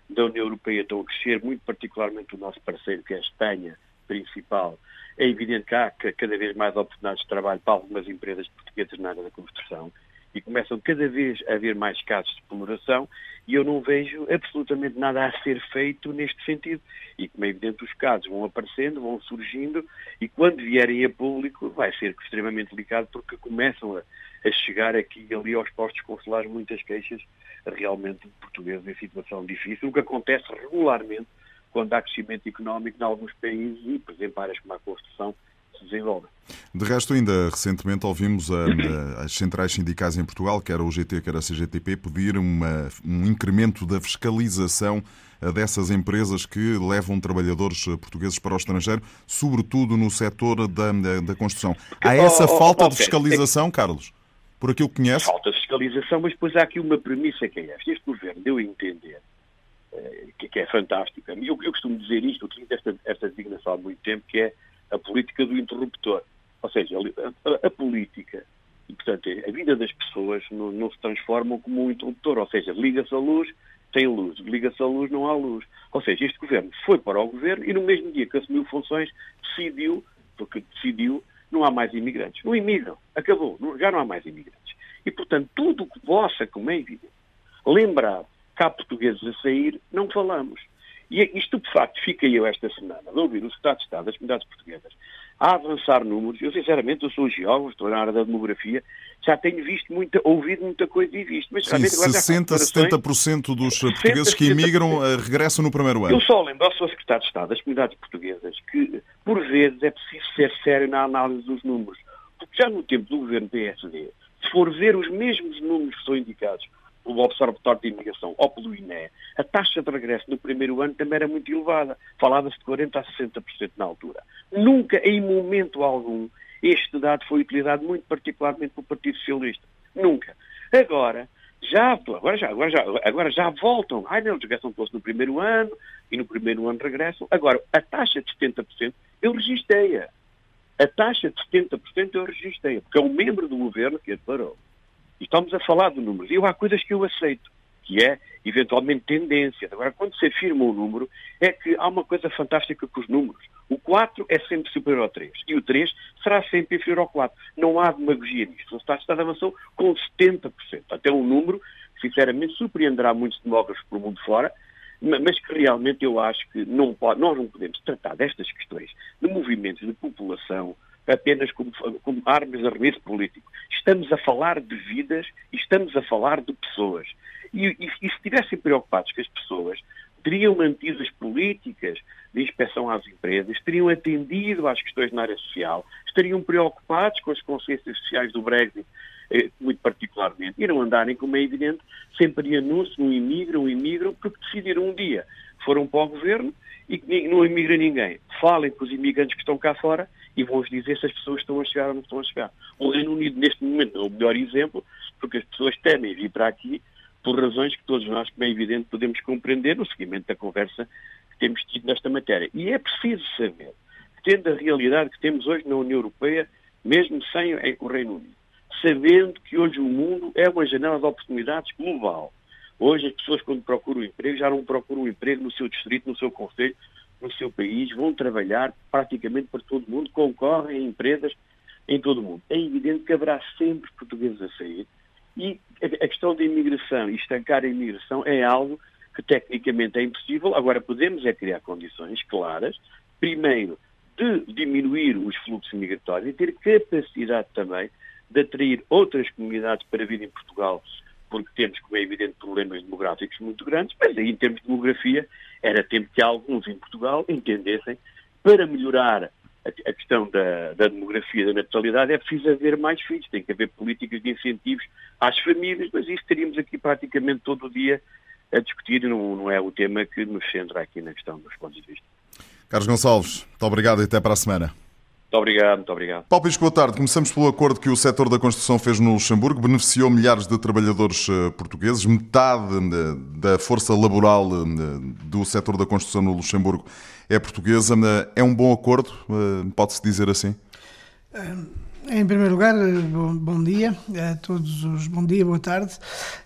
[0.09, 3.77] da União Europeia estão a crescer, muito particularmente o nosso parceiro, que é a Espanha,
[4.09, 4.79] principal,
[5.17, 9.09] é evidente que há cada vez mais oportunidades de trabalho para algumas empresas portuguesas na
[9.09, 9.91] área da construção
[10.33, 13.07] e começam cada vez a haver mais casos de exploração
[13.47, 16.81] e eu não vejo absolutamente nada a ser feito neste sentido.
[17.17, 19.83] E como é evidente, os casos vão aparecendo, vão surgindo
[20.21, 24.01] e quando vierem a público vai ser extremamente delicado porque começam a,
[24.45, 27.21] a chegar aqui e ali aos postos consulares muitas queixas
[27.65, 31.27] realmente de portugueses em situação difícil, o que acontece regularmente
[31.71, 35.35] quando há crescimento económico em alguns países e, por exemplo, áreas como a construção
[35.77, 36.29] se desenvolvem.
[36.73, 41.21] De resto, ainda recentemente ouvimos a, a, as centrais sindicais em Portugal, quer o GT,
[41.21, 45.03] quer a CGTP, pedir uma, um incremento da fiscalização
[45.41, 50.91] eh, dessas empresas que levam trabalhadores eh, portugueses para o estrangeiro, sobretudo no setor da,
[50.91, 51.75] da, da construção.
[52.03, 54.11] Há essa oh, oh, falta oh, de fiscalização, Carlos?
[54.59, 55.25] Por aquilo que conhece?
[55.25, 57.91] Falta de fiscalização, mas depois há aqui uma premissa que é esta.
[57.91, 59.21] Este governo deu a entender
[60.37, 61.33] que, que, é fantástica.
[61.33, 64.53] Eu, eu costumo dizer isto, utilizo esta, esta designação há muito tempo, que é
[64.91, 66.21] a política do interruptor.
[66.61, 68.45] Ou seja, a, a, política
[68.87, 72.37] e, portanto, a vida das pessoas não, não, se transforma como um interruptor.
[72.37, 73.49] Ou seja, liga-se a luz,
[73.93, 74.37] tem luz.
[74.39, 75.65] Liga-se a luz, não há luz.
[75.91, 79.09] Ou seja, este governo foi para o governo e no mesmo dia que assumiu funções
[79.43, 80.03] decidiu,
[80.37, 82.43] porque decidiu, não há mais imigrantes.
[82.43, 82.97] Não imigram.
[83.15, 83.57] Acabou.
[83.79, 84.75] Já não há mais imigrantes.
[85.05, 87.13] E, portanto, tudo o que possa, como é evidente,
[87.65, 88.25] lembrar
[88.59, 90.59] que há portugueses a sair, não falamos.
[91.09, 94.17] E, isto, de facto, fica eu esta semana a ouvir o Estado de Estado das
[94.17, 94.93] comunidades portuguesas
[95.39, 96.41] a avançar números.
[96.41, 98.83] Eu, sinceramente, eu sou geógrafo, estou na área da demografia,
[99.25, 101.47] já tenho visto muita, ouvido muita coisa e visto.
[101.51, 106.17] Mas, Sim, 60, 70% dos 60, portugueses que imigram uh, regressam no primeiro ano.
[106.17, 106.89] Eu só lembro ao Sr.
[106.89, 111.43] Secretário de Estado das Comunidades Portuguesas que, por vezes, é preciso ser sério na análise
[111.43, 111.97] dos números.
[112.37, 114.09] Porque já no tempo do governo PSD,
[114.43, 116.67] se for ver os mesmos números que são indicados
[117.09, 121.15] pelo Observatório de Imigração ou pelo INE, a taxa de regresso no primeiro ano também
[121.15, 121.97] era muito elevada.
[122.19, 124.21] Falava-se de 40% a 60% na altura.
[124.51, 126.29] Nunca, em momento algum,
[126.61, 129.65] este dado foi utilizado muito particularmente pelo Partido Socialista.
[129.95, 130.37] Nunca.
[130.71, 131.27] Agora,
[131.63, 134.05] já, agora já, agora já, agora já voltam.
[134.07, 135.71] Ai, não, eles regressam todos no primeiro ano
[136.11, 137.27] e no primeiro ano regressam.
[137.31, 140.09] Agora, a taxa de 70% eu registrei-a.
[140.77, 144.55] A taxa de 70% eu registrei-a, porque é um membro do governo que a declarou.
[145.19, 146.31] E estamos a falar de números.
[146.31, 147.51] E eu há coisas que eu aceito,
[147.83, 149.71] que é, eventualmente, tendências.
[149.71, 153.43] Agora, quando se afirma um número, é que há uma coisa fantástica com os números.
[153.67, 155.31] O 4 é sempre superior ao 3.
[155.47, 157.37] E o 3 será sempre inferior ao 4.
[157.57, 158.73] Não há demagogia nisto.
[158.73, 160.51] O Estado Estado avançou com 70%.
[160.89, 161.61] Até um número
[162.01, 164.51] sinceramente, surpreenderá muitos demógrafos pelo mundo fora,
[165.01, 169.27] mas que realmente eu acho que não pode, nós não podemos tratar destas questões de
[169.27, 170.75] movimentos de população
[171.09, 171.71] apenas como,
[172.03, 173.51] como armas de arremesso político.
[173.71, 177.07] Estamos a falar de vidas e estamos a falar de pessoas.
[177.53, 179.79] E, e, e se estivessem preocupados com as pessoas,
[180.23, 181.97] teriam mantido as políticas
[182.33, 187.41] de inspeção às empresas, teriam atendido às questões na área social, estariam preocupados com as
[187.41, 188.85] consequências sociais do Brexit,
[189.31, 191.79] eh, muito particularmente, e não andarem, como é evidente,
[192.17, 195.25] sempre em anúncio, um imigram, um imigram, porque decidiram um dia,
[195.65, 196.53] foram para o governo
[196.87, 198.19] e não imigra ninguém.
[198.41, 201.59] Falem com os imigrantes que estão cá fora e vão-vos dizer se as pessoas estão
[201.59, 202.51] a chegar ou não estão a chegar.
[202.77, 204.85] O Reino Unido, neste momento, é o melhor exemplo,
[205.19, 206.81] porque as pessoas temem vir para aqui
[207.21, 210.87] por razões que todos nós, como é evidente, podemos compreender no seguimento da conversa
[211.31, 212.49] que temos tido nesta matéria.
[212.53, 213.73] E é preciso saber
[214.23, 216.47] tendo a realidade que temos hoje na União Europeia,
[216.83, 218.35] mesmo sem o Reino Unido,
[218.81, 222.31] sabendo que hoje o mundo é uma janela de oportunidades global.
[222.79, 226.31] Hoje as pessoas, quando procuram emprego, já não procuram emprego no seu distrito, no seu
[226.31, 226.75] conselho,
[227.21, 231.33] no seu país, vão trabalhar praticamente para todo o mundo, concorrem em empresas
[231.87, 232.41] em todo o mundo.
[232.49, 234.87] É evidente que haverá sempre portugueses a sair,
[235.37, 238.79] e a questão da imigração e estancar a imigração é algo
[239.15, 240.55] que tecnicamente é impossível.
[240.55, 242.77] Agora, podemos é criar condições claras,
[243.19, 243.77] primeiro,
[244.17, 247.89] de diminuir os fluxos migratórios e ter capacidade também
[248.29, 250.83] de atrair outras comunidades para vir em Portugal,
[251.29, 255.27] porque temos, como é evidente, problemas demográficos muito grandes, mas aí, em termos de demografia,
[255.61, 257.97] era tempo que alguns em Portugal entendessem
[258.41, 259.31] para melhorar
[259.65, 263.69] a, questão da, da demografia, da natalidade, é preciso haver mais filhos, tem que haver
[263.69, 264.85] políticas de incentivos
[265.19, 268.01] às famílias, mas isso teríamos aqui praticamente todo o dia
[268.51, 271.75] a discutir, não, não é o tema que nos centra aqui na questão dos pontos
[271.75, 272.05] de vista.
[272.67, 274.73] Carlos Gonçalves, muito obrigado e até para a semana.
[275.31, 276.25] Muito obrigado, muito obrigado.
[276.27, 276.97] Paulo Pisco, boa tarde.
[276.97, 279.61] Começamos pelo acordo que o setor da construção fez no Luxemburgo.
[279.61, 282.03] Beneficiou milhares de trabalhadores eh, portugueses.
[282.03, 286.83] Metade eh, da força laboral eh, do setor da construção no Luxemburgo
[287.29, 287.93] é portuguesa.
[288.35, 289.11] É um bom acordo,
[289.75, 290.55] pode-se dizer assim?
[292.11, 292.73] Em primeiro lugar,
[293.11, 295.93] bom, bom, dia a todos os bom dia, boa tarde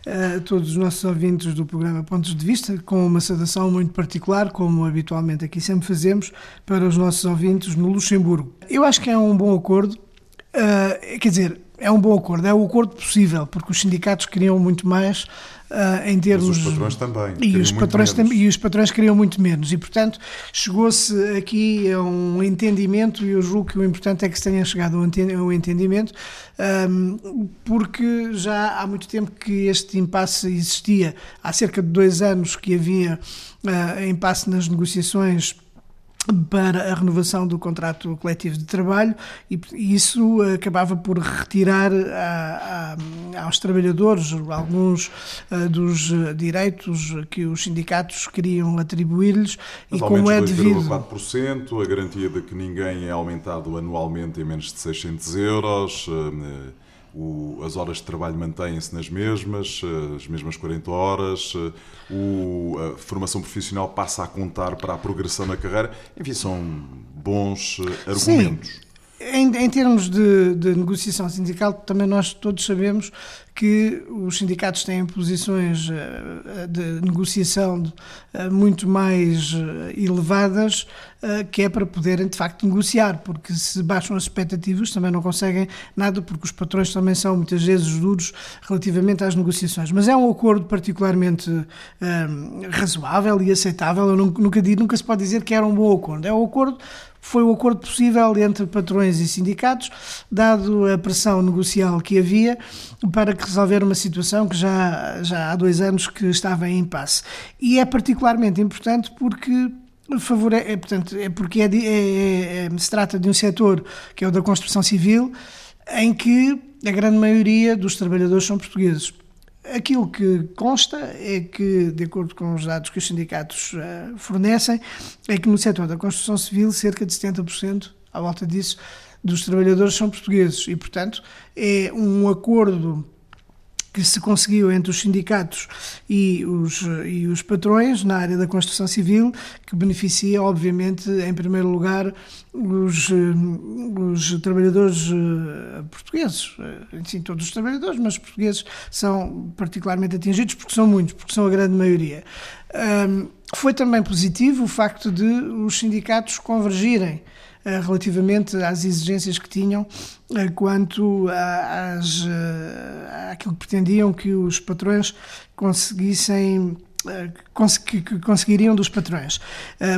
[0.06, 4.52] a todos os nossos ouvintes do programa Pontos de Vista, com uma saudação muito particular,
[4.52, 6.34] como habitualmente aqui sempre fazemos,
[6.66, 8.54] para os nossos ouvintes no Luxemburgo.
[8.70, 12.54] Eu acho que é um bom acordo, uh, quer dizer, é um bom acordo, é
[12.54, 15.28] o acordo possível, porque os sindicatos queriam muito mais
[15.74, 16.50] uh, em termos.
[16.50, 17.34] Mas os patrões também.
[17.42, 18.32] E os patrões, tam...
[18.32, 19.72] e os patrões queriam muito menos.
[19.72, 20.20] E, portanto,
[20.54, 24.64] chegou-se aqui a um entendimento, e eu julgo que o importante é que se tenha
[24.64, 26.14] chegado a um entendimento,
[26.90, 31.16] um, porque já há muito tempo que este impasse existia.
[31.44, 33.20] Há cerca de dois anos que havia
[33.64, 35.56] uh, impasse nas negociações
[36.50, 39.14] para a renovação do contrato coletivo de trabalho
[39.50, 39.60] e
[39.94, 42.96] isso acabava por retirar a,
[43.36, 45.12] a, aos trabalhadores alguns
[45.52, 49.58] uh, dos direitos que os sindicatos queriam atribuir-lhes
[49.92, 54.72] e como é devido 4%, a garantia de que ninguém é aumentado anualmente em menos
[54.72, 56.74] de 600 euros uh,
[57.14, 61.72] o, as horas de trabalho mantêm-se nas mesmas, eh, as mesmas 40 horas, eh,
[62.14, 65.92] o, a formação profissional passa a contar para a progressão na carreira.
[66.20, 66.60] Enfim, são
[67.14, 68.70] bons eh, argumentos.
[68.70, 68.83] Sim.
[69.32, 73.12] Em, em, termos de, de, negociação sindical, também nós todos sabemos
[73.56, 75.88] que os sindicatos têm posições
[76.70, 77.84] de negociação
[78.52, 79.54] muito mais
[79.96, 80.88] elevadas
[81.26, 85.22] eh, que é para poderem de facto negociar, porque se baixam as expectativas também não
[85.22, 88.34] conseguem nada, porque os patrões também são muitas vezes duros
[88.64, 89.90] relativamente às negociações.
[89.94, 91.50] Mas é um acordo particularmente
[92.02, 92.28] eh,
[92.72, 94.06] razoável e aceitável.
[94.10, 96.28] Eu nunca, nunca, nunca se pode dizer que era um bom acordo.
[96.28, 96.78] É um acordo
[97.24, 99.90] foi o acordo possível entre patrões e sindicatos,
[100.30, 102.58] dado a pressão negocial que havia
[103.14, 107.24] para resolver uma situação que já, já há dois anos que estava em impasse.
[107.62, 109.72] E é particularmente importante porque
[110.20, 110.58] favore...
[110.58, 114.32] é, portanto, é porque é, é, é, se trata de um setor que é o
[114.32, 115.32] da construção civil,
[115.94, 119.14] em que a grande maioria dos trabalhadores são portugueses.
[119.64, 124.80] Aquilo que consta é que, de acordo com os dados que os sindicatos uh, fornecem,
[125.28, 128.78] é que no setor da construção civil cerca de 70%, à volta disso,
[129.24, 130.68] dos trabalhadores são portugueses.
[130.68, 131.24] E, portanto,
[131.56, 133.08] é um acordo
[133.94, 135.68] que se conseguiu entre os sindicatos
[136.10, 139.32] e os, e os patrões na área da construção civil,
[139.68, 142.12] que beneficia, obviamente, em primeiro lugar,
[142.52, 143.10] os,
[144.12, 150.56] os trabalhadores eh, portugueses, eh, sim, todos os trabalhadores, mas os portugueses são particularmente atingidos
[150.56, 152.24] porque são muitos, porque são a grande maioria.
[153.56, 157.33] foi também positivo o facto de os sindicatos convergirem eh,
[157.64, 159.86] relativamente às exigências que tinham
[160.36, 165.16] eh, quanto às, eh, àquilo que pretendiam que os patrões
[165.56, 166.78] conseguissem
[167.86, 169.38] que conseguiriam dos patrões,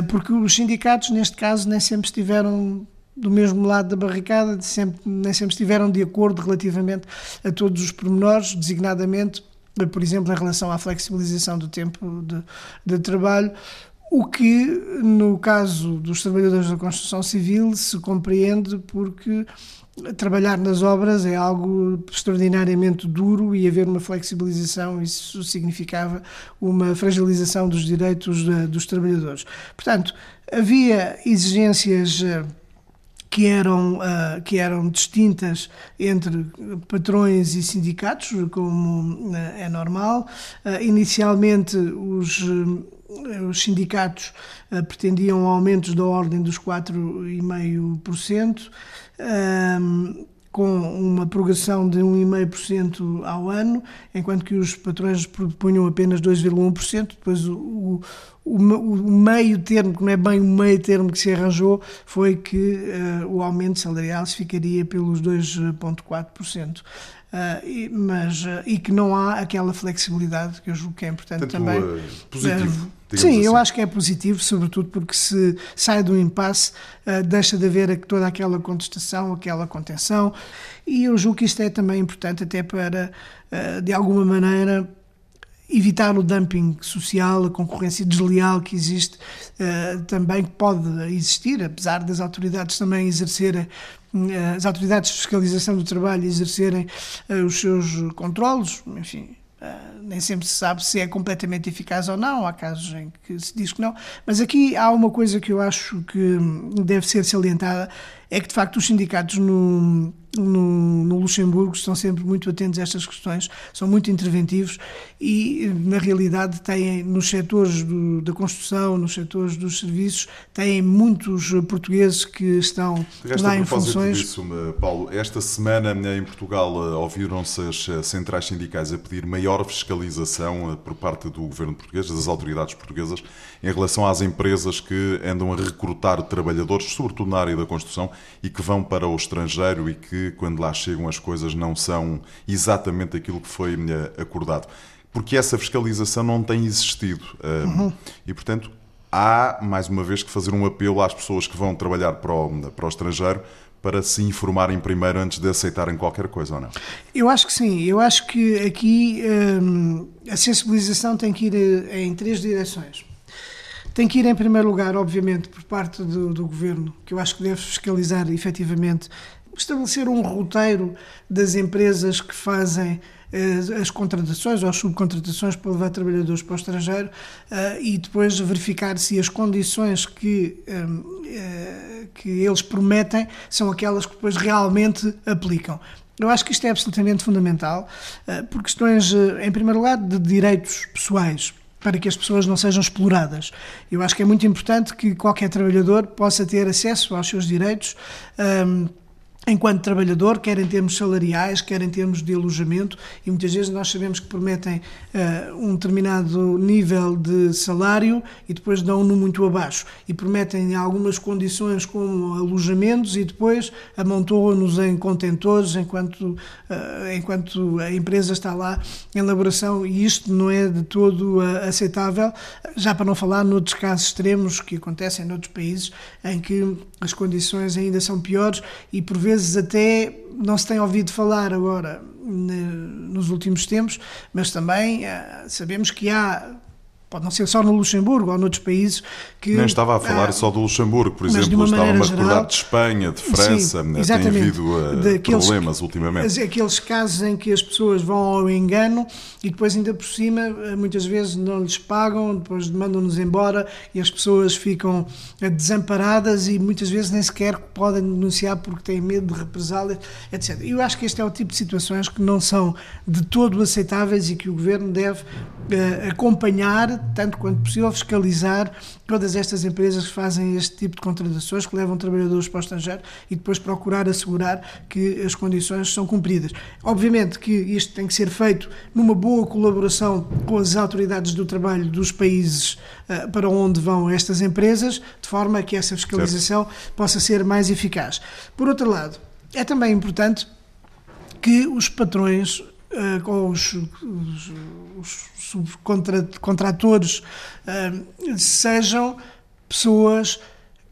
[0.08, 2.84] porque os sindicatos neste caso nem sempre estiveram
[3.16, 7.06] do mesmo lado da barricada, sempre, nem sempre estiveram de acordo relativamente
[7.42, 9.42] a todos os pormenores, designadamente,
[9.90, 12.42] por exemplo, em relação à flexibilização do tempo de,
[12.84, 13.52] de trabalho,
[14.10, 14.64] o que,
[15.02, 19.44] no caso dos trabalhadores da construção civil, se compreende porque
[20.16, 26.22] trabalhar nas obras é algo extraordinariamente duro e haver uma flexibilização, isso significava
[26.60, 29.44] uma fragilização dos direitos dos trabalhadores.
[29.74, 30.14] Portanto,
[30.52, 32.44] havia exigências eh,
[33.28, 36.46] que eram, uh, que eram distintas entre
[36.88, 40.26] patrões e sindicatos, como uh, é normal.
[40.80, 42.42] Inicialmente, os,
[43.48, 44.32] os sindicatos
[44.88, 48.68] pretendiam aumentos da ordem dos 4,5%.
[49.18, 53.82] Um, com uma progressão de 1,5% ao ano,
[54.14, 57.08] enquanto que os patrões propunham apenas 2,1%.
[57.08, 58.00] Depois o,
[58.42, 62.36] o, o, meio termo, que não é bem o meio termo que se arranjou, foi
[62.36, 66.80] que uh, o aumento salarial se ficaria pelos 2,4%.
[67.36, 71.08] Uh, e, mas, uh, e que não há aquela flexibilidade que eu julgo que é
[71.08, 71.78] importante Tanto, também.
[71.78, 72.90] Uh, positivo.
[73.10, 73.42] sim, assim.
[73.42, 76.72] eu acho que é positivo, sobretudo porque se sai do impasse,
[77.26, 80.32] deixa de haver toda aquela contestação, aquela contenção,
[80.86, 83.12] e eu julgo que isto é também importante até para,
[83.84, 84.88] de alguma maneira,
[85.68, 92.20] evitar o dumping social, a concorrência desleal que existe, uh, também pode existir, apesar das
[92.20, 93.66] autoridades também exercerem,
[94.14, 96.86] uh, as autoridades de fiscalização do trabalho exercerem
[97.28, 99.36] uh, os seus controlos, enfim,
[100.02, 103.56] nem sempre se sabe se é completamente eficaz ou não, há casos em que se
[103.56, 106.38] diz que não, mas aqui há uma coisa que eu acho que
[106.84, 107.88] deve ser salientada,
[108.30, 112.82] é que de facto os sindicatos no, no, no, Luxemburgo estão sempre muito atentos a
[112.82, 114.78] estas questões, são muito interventivos
[115.20, 121.50] e, na realidade, têm nos setores do, da construção, nos setores dos serviços, têm muitos
[121.68, 123.04] portugueses que estão
[123.40, 124.18] lá em funções.
[124.18, 124.44] Disso,
[124.80, 130.94] Paulo, esta semana em Portugal ouviram-se as centrais sindicais a pedir maior fiscalização eh, por
[130.94, 133.22] parte do governo português, das autoridades portuguesas,
[133.62, 138.10] em relação às empresas que andam a recrutar trabalhadores, sobretudo na área da construção,
[138.42, 142.20] e que vão para o estrangeiro e que, quando lá chegam, as coisas não são
[142.46, 144.68] exatamente aquilo que foi eh, acordado.
[145.12, 147.24] Porque essa fiscalização não tem existido.
[147.42, 147.92] Uhum.
[148.26, 148.70] E, portanto,
[149.10, 152.70] há, mais uma vez, que fazer um apelo às pessoas que vão trabalhar para o,
[152.70, 153.40] para o estrangeiro
[153.80, 156.70] para se informarem primeiro antes de aceitarem qualquer coisa ou não?
[157.14, 157.84] Eu acho que sim.
[157.84, 159.22] Eu acho que aqui
[159.62, 163.04] hum, a sensibilização tem que ir eh, em três direções.
[163.94, 167.36] Tem que ir, em primeiro lugar, obviamente, por parte do, do governo, que eu acho
[167.36, 169.08] que deve fiscalizar efetivamente,
[169.60, 170.94] estabelecer um roteiro
[171.28, 173.00] das empresas que fazem
[173.32, 177.10] eh, as contratações ou as subcontratações para levar trabalhadores para o estrangeiro
[177.50, 184.14] eh, e depois verificar se as condições que, eh, que eles prometem são aquelas que
[184.14, 185.80] depois realmente aplicam.
[186.18, 187.86] Eu acho que isto é absolutamente fundamental
[188.48, 193.52] por questões, em primeiro lugar, de direitos pessoais para que as pessoas não sejam exploradas.
[193.92, 197.94] Eu acho que é muito importante que qualquer trabalhador possa ter acesso aos seus direitos.
[198.38, 198.88] Um,
[199.46, 203.88] enquanto trabalhador, quer em termos salariais, quer em termos de alojamento, e muitas vezes nós
[203.88, 204.80] sabemos que prometem
[205.14, 209.86] uh, um determinado nível de salário e depois dão-no muito abaixo.
[210.08, 217.92] E prometem algumas condições como alojamentos e depois amontoam-nos em contentores enquanto, uh, enquanto a
[217.92, 218.82] empresa está lá
[219.14, 222.32] em elaboração e isto não é de todo uh, aceitável,
[222.76, 225.92] já para não falar noutros casos extremos que acontecem noutros países
[226.24, 228.60] em que as condições ainda são piores
[228.92, 234.00] e por vezes vezes até não se tem ouvido falar agora nos últimos tempos,
[234.32, 236.56] mas também eh, sabemos que há
[237.16, 239.02] pode não ser só no Luxemburgo ou noutros países
[239.40, 239.54] que...
[239.54, 243.22] Nem estava a falar só do Luxemburgo, por exemplo, estava-me a recordar de Espanha, de
[243.22, 244.02] França, sim, né?
[244.02, 246.42] tem havido uh, daqueles, problemas ultimamente.
[246.42, 249.06] Aqueles casos em que as pessoas vão ao engano
[249.42, 254.00] e depois ainda por cima eh, muitas vezes não lhes pagam, depois mandam-nos embora e
[254.00, 255.06] as pessoas ficam
[255.40, 259.98] eh, desamparadas e muitas vezes nem sequer podem denunciar porque têm medo de represálias,
[260.30, 260.60] etc.
[260.60, 262.74] Eu acho que este é o tipo de situações que não são
[263.08, 268.72] de todo aceitáveis e que o Governo deve uh, acompanhar tanto quanto possível, fiscalizar
[269.06, 273.00] todas estas empresas que fazem este tipo de contratações, que levam trabalhadores para o estrangeiro
[273.30, 276.52] e depois procurar assegurar que as condições são cumpridas.
[276.82, 281.86] Obviamente que isto tem que ser feito numa boa colaboração com as autoridades do trabalho
[281.86, 286.92] dos países uh, para onde vão estas empresas, de forma que essa fiscalização certo.
[286.94, 288.20] possa ser mais eficaz.
[288.56, 289.18] Por outro lado,
[289.54, 290.46] é também importante
[291.40, 294.52] que os patrões uh, com os, os,
[294.98, 295.24] os
[295.64, 299.16] subcontratores uh, sejam
[299.68, 300.40] pessoas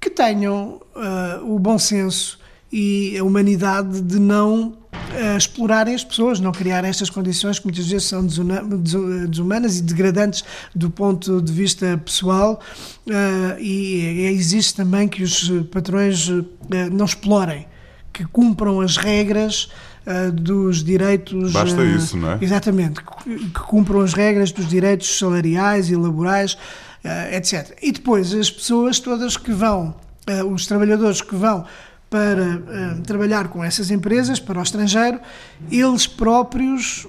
[0.00, 2.38] que tenham uh, o bom senso
[2.70, 7.86] e a humanidade de não uh, explorarem as pessoas, não criarem estas condições que muitas
[7.86, 12.60] vezes são desumanas e degradantes do ponto de vista pessoal
[13.06, 16.28] uh, e existe também que os patrões
[16.92, 17.66] não explorem,
[18.14, 19.68] que cumpram as regras
[20.06, 21.52] uh, dos direitos.
[21.52, 22.38] Basta uh, isso, não é?
[22.40, 27.76] Exatamente, que, que, cumpram as regras dos direitos salariais e laborais, uh, etc.
[27.82, 29.94] E depois as pessoas todas que vão,
[30.50, 31.66] os trabalhadores que vão
[32.08, 32.62] para
[33.06, 35.20] trabalhar com essas empresas, para o estrangeiro,
[35.70, 37.06] eles próprios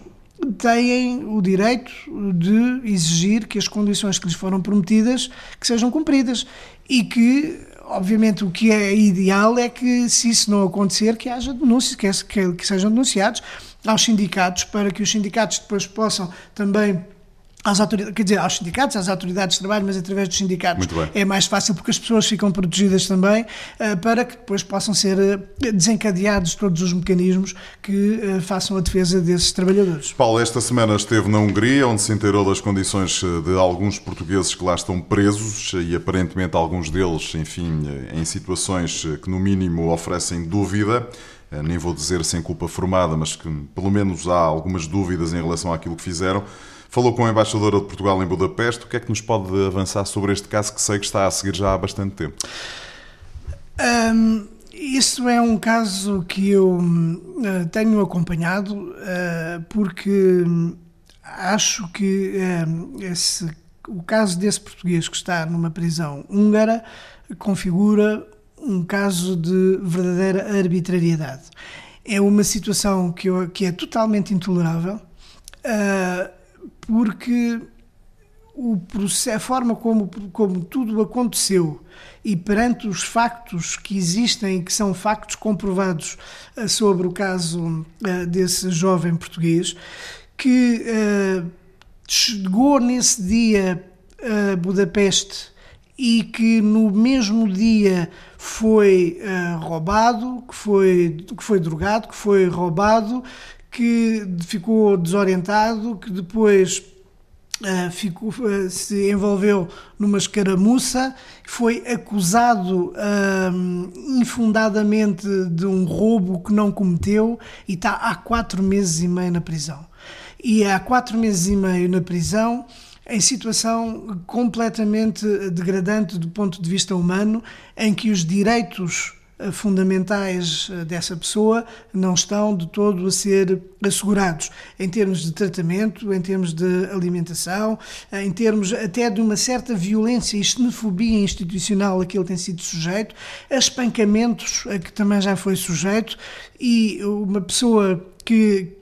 [0.58, 1.92] têm o direito
[2.34, 5.30] de exigir que as condições que lhes foram prometidas
[5.62, 6.46] que sejam cumpridas
[6.90, 7.58] e que
[7.88, 12.26] obviamente, o que é ideal é que, se isso não acontecer, que haja denúncias, que,
[12.26, 13.42] que, que sejam denunciados
[13.86, 17.04] aos sindicatos, para que os sindicatos depois possam também
[17.66, 21.26] às autoridades, quer dizer, aos sindicatos, às autoridades de trabalho, mas através dos sindicatos é
[21.26, 25.72] mais fácil porque as pessoas ficam protegidas também uh, para que depois possam ser uh,
[25.74, 30.14] desencadeados todos os mecanismos que uh, façam a defesa desses trabalhadores.
[30.14, 34.64] Paulo, esta semana esteve na Hungria, onde se inteirou das condições de alguns portugueses que
[34.64, 37.82] lá estão presos e aparentemente alguns deles, enfim,
[38.14, 41.08] em situações que no mínimo oferecem dúvida
[41.64, 45.72] nem vou dizer sem culpa formada, mas que pelo menos há algumas dúvidas em relação
[45.72, 46.44] àquilo que fizeram.
[46.96, 48.86] Falou com a embaixadora de Portugal em Budapeste.
[48.86, 51.32] O que é que nos pode avançar sobre este caso que sei que está a
[51.32, 52.38] seguir já há bastante tempo?
[54.14, 60.78] Um, isso é um caso que eu uh, tenho acompanhado uh, porque hum,
[61.22, 63.46] acho que uh, esse,
[63.90, 66.82] o caso desse português que está numa prisão húngara
[67.38, 68.26] configura
[68.58, 71.44] um caso de verdadeira arbitrariedade.
[72.06, 74.96] É uma situação que, eu, que é totalmente intolerável.
[75.66, 76.45] Uh,
[76.88, 77.62] porque
[78.56, 78.80] o
[79.34, 81.82] a forma como, como tudo aconteceu
[82.24, 86.18] e perante os factos que existem, que são factos comprovados
[86.58, 89.76] uh, sobre o caso uh, desse jovem português,
[90.38, 91.52] que uh,
[92.08, 93.84] chegou nesse dia
[94.52, 95.54] a Budapeste
[95.98, 99.20] e que no mesmo dia foi
[99.62, 103.24] roubado, que foi, que foi drogado, que foi roubado,
[103.76, 106.82] que ficou desorientado, que depois
[107.60, 109.68] uh, ficou, uh, se envolveu
[110.00, 111.14] numa escaramuça,
[111.46, 119.02] foi acusado uh, infundadamente de um roubo que não cometeu e está há quatro meses
[119.02, 119.86] e meio na prisão.
[120.42, 122.66] E há quatro meses e meio na prisão
[123.06, 127.44] em situação completamente degradante do ponto de vista humano,
[127.76, 129.14] em que os direitos
[129.52, 136.14] fundamentais eh, dessa pessoa não estão de todo a ser assegurados, em termos de tratamento,
[136.14, 137.78] em termos de alimentação,
[138.12, 142.38] eh, em termos até de uma certa violência e xenofobia institucional a que ele tem
[142.38, 143.14] sido sujeito,
[143.50, 146.18] a espancamentos a que também já foi sujeito,
[146.60, 148.78] e uma pessoa que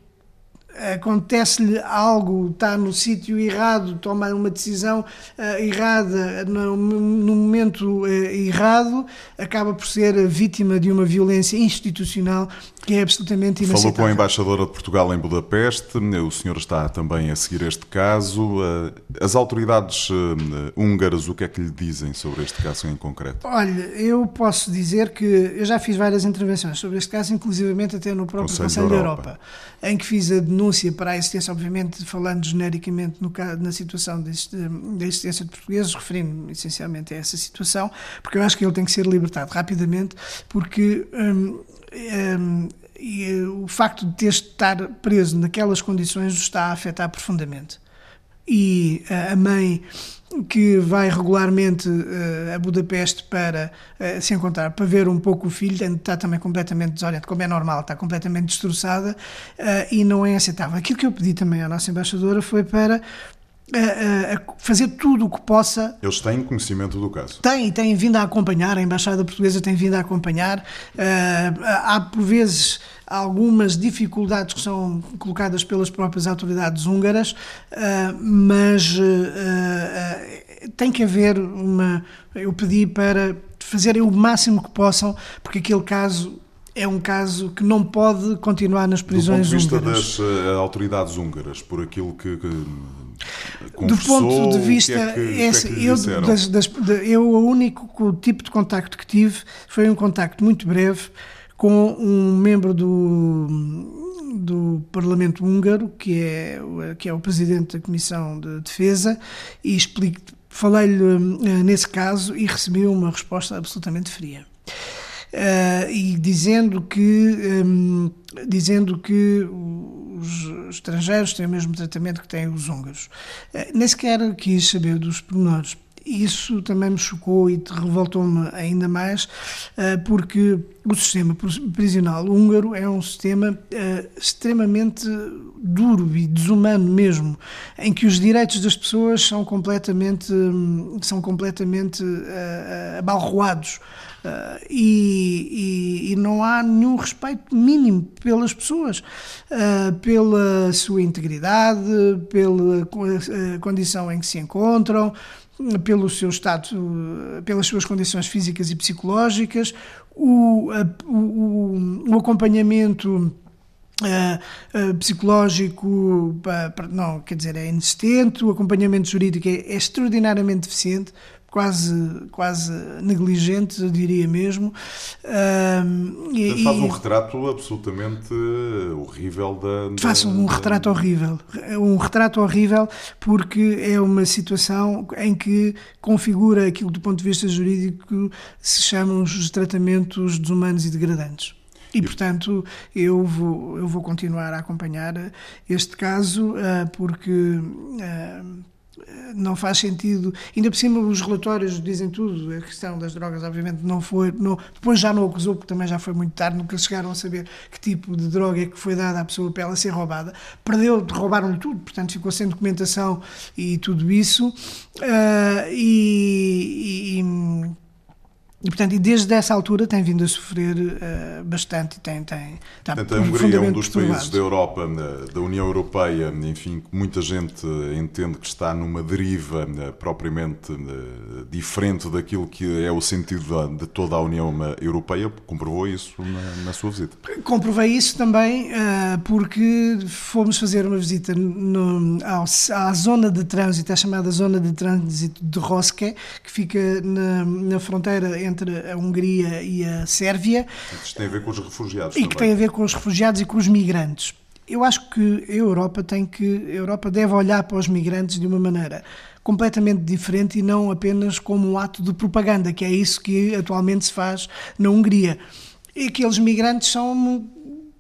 [0.94, 8.08] acontece-lhe algo, está no sítio errado, toma uma decisão uh, errada no, no momento uh,
[8.08, 9.06] errado,
[9.38, 12.50] acaba por ser vítima de uma violência institucional
[12.86, 13.94] que é absolutamente inaceitável.
[13.94, 17.86] Falou com a embaixadora de Portugal em Budapeste, o senhor está também a seguir este
[17.86, 18.60] caso.
[18.60, 20.10] Uh, as autoridades
[20.76, 23.48] húngaras, o que é que lhe dizem sobre este caso em concreto?
[23.48, 28.14] Olha, eu posso dizer que eu já fiz várias intervenções sobre este caso, inclusivamente até
[28.14, 29.14] no próprio Conselho, Conselho da Europa.
[29.14, 29.40] Europa,
[29.82, 34.30] em que fiz a denúncia para a existência, obviamente, falando genericamente no, na situação da
[35.06, 37.90] existência de portugueses, referindo-me essencialmente a essa situação,
[38.22, 40.16] porque eu acho que ele tem que ser libertado rapidamente,
[40.50, 41.08] porque.
[41.14, 41.60] Hum,
[42.40, 42.70] hum,
[43.00, 47.80] e o facto de ter estar preso naquelas condições o está a afetar profundamente.
[48.48, 49.82] E a mãe
[50.50, 53.72] que vai regularmente uh, a Budapeste para
[54.20, 57.82] se encontrar, para ver um pouco o filho, está também completamente desorientada, como é normal,
[57.82, 59.16] está completamente destroçada
[59.92, 60.78] e não é aceitável.
[60.78, 63.02] Aquilo que eu pedi também à nossa embaixadora foi para
[64.58, 65.98] fazer tudo o que possa.
[66.02, 67.40] Eles têm conhecimento do caso?
[67.42, 70.64] Têm, têm vindo a acompanhar, a Embaixada Portuguesa tem vindo a acompanhar.
[71.84, 77.36] há, por vezes, algumas dificuldades que são colocadas pelas próprias autoridades húngaras,
[77.72, 80.22] ah, mas ah,
[80.76, 82.04] tem que haver uma.
[82.34, 86.40] Eu pedi para fazerem o máximo que possam, porque aquele caso
[86.76, 89.66] é um caso que não pode continuar nas prisões húngaras.
[89.66, 90.48] Do ponto de vista húngaras.
[90.48, 92.66] das autoridades húngaras, por aquilo que, que
[93.80, 96.70] do ponto de vista, que é que, esse, é eu, das, das,
[97.04, 101.10] eu o único tipo de contacto que tive foi um contacto muito breve
[101.58, 103.48] com um membro do,
[104.36, 106.62] do Parlamento húngaro, que é,
[106.98, 109.18] que é o presidente da Comissão de Defesa,
[109.64, 109.78] e
[110.50, 114.46] falei-lhe uh, nesse caso e recebi uma resposta absolutamente fria.
[115.34, 118.12] Uh, e dizendo que, um,
[118.48, 119.48] dizendo que
[120.24, 123.10] os estrangeiros têm o mesmo tratamento que têm os húngaros.
[123.54, 129.28] Uh, nem sequer quis saber dos pormenores isso também me chocou e revoltou-me ainda mais,
[129.78, 131.36] eh, porque o sistema
[131.74, 135.08] prisional húngaro é um sistema eh, extremamente
[135.58, 137.40] duro e desumano mesmo,
[137.78, 143.80] em que os direitos das pessoas são completamente, hum, são completamente eh, abalroados.
[144.24, 151.82] Uh, e, e, e, não há nenhum respeito mínimo pelas pessoas, uh, pela sua integridade,
[152.30, 152.88] pela
[153.60, 155.14] condição em que se encontram,
[155.84, 156.70] pelo seu estado,
[157.44, 159.74] pelas suas condições físicas e psicológicas,
[160.16, 160.72] o,
[161.06, 163.36] o, o acompanhamento
[164.02, 170.62] Uh, uh, psicológico uh, não, quer dizer, é inexistente, o acompanhamento jurídico é, é extraordinariamente
[170.62, 171.14] deficiente,
[171.54, 171.94] quase,
[172.32, 172.72] quase
[173.04, 174.74] negligente, diria mesmo.
[176.34, 178.34] e, faz um retrato absolutamente
[178.98, 180.02] horrível da.
[180.02, 180.56] faz um da...
[180.56, 181.40] retrato horrível.
[181.80, 182.90] Um retrato horrível
[183.20, 189.22] porque é uma situação em que configura aquilo do ponto de vista jurídico se chamam
[189.22, 191.54] os tratamentos desumanos e degradantes.
[191.94, 195.32] E, portanto, eu vou, eu vou continuar a acompanhar
[195.70, 198.64] este caso, uh, porque uh,
[199.36, 200.34] não faz sentido.
[200.56, 202.54] Ainda por cima, os relatórios dizem tudo.
[202.54, 204.32] A questão das drogas, obviamente, não foi.
[204.32, 206.58] Não, depois já não acusou, porque também já foi muito tarde.
[206.58, 209.64] Nunca chegaram a saber que tipo de droga é que foi dada à pessoa para
[209.64, 210.34] ela ser roubada.
[210.64, 213.22] Perdeu, roubaram-lhe tudo, portanto, ficou sem documentação
[213.58, 214.50] e tudo isso.
[214.50, 217.83] Uh, e, e
[218.64, 222.00] e, portanto, e desde essa altura tem vindo a sofrer uh, bastante.
[222.00, 224.88] Tem, tem, está portanto, a Hungria é um dos países da Europa,
[225.34, 231.46] da União Europeia, enfim, que muita gente entende que está numa deriva uh, propriamente uh,
[231.52, 233.44] diferente daquilo que é o sentido
[233.78, 235.30] de toda a União Europeia.
[235.46, 237.18] Comprovou isso na, na sua visita?
[237.44, 238.72] Comprovei isso também
[239.26, 244.72] porque fomos fazer uma visita no, ao, à zona de trânsito, a chamada zona de
[244.72, 250.66] trânsito de Roske, que fica na, na fronteira entre entre a Hungria e a Sérvia.
[251.04, 252.16] Isto tem a ver com os refugiados.
[252.16, 252.30] E também.
[252.30, 254.34] que tem a ver com os refugiados e com os migrantes.
[254.68, 258.48] Eu acho que a Europa tem que a Europa deve olhar para os migrantes de
[258.48, 259.04] uma maneira
[259.44, 264.06] completamente diferente e não apenas como um ato de propaganda, que é isso que atualmente
[264.06, 264.48] se faz
[264.80, 265.38] na Hungria.
[265.96, 267.46] E aqueles migrantes são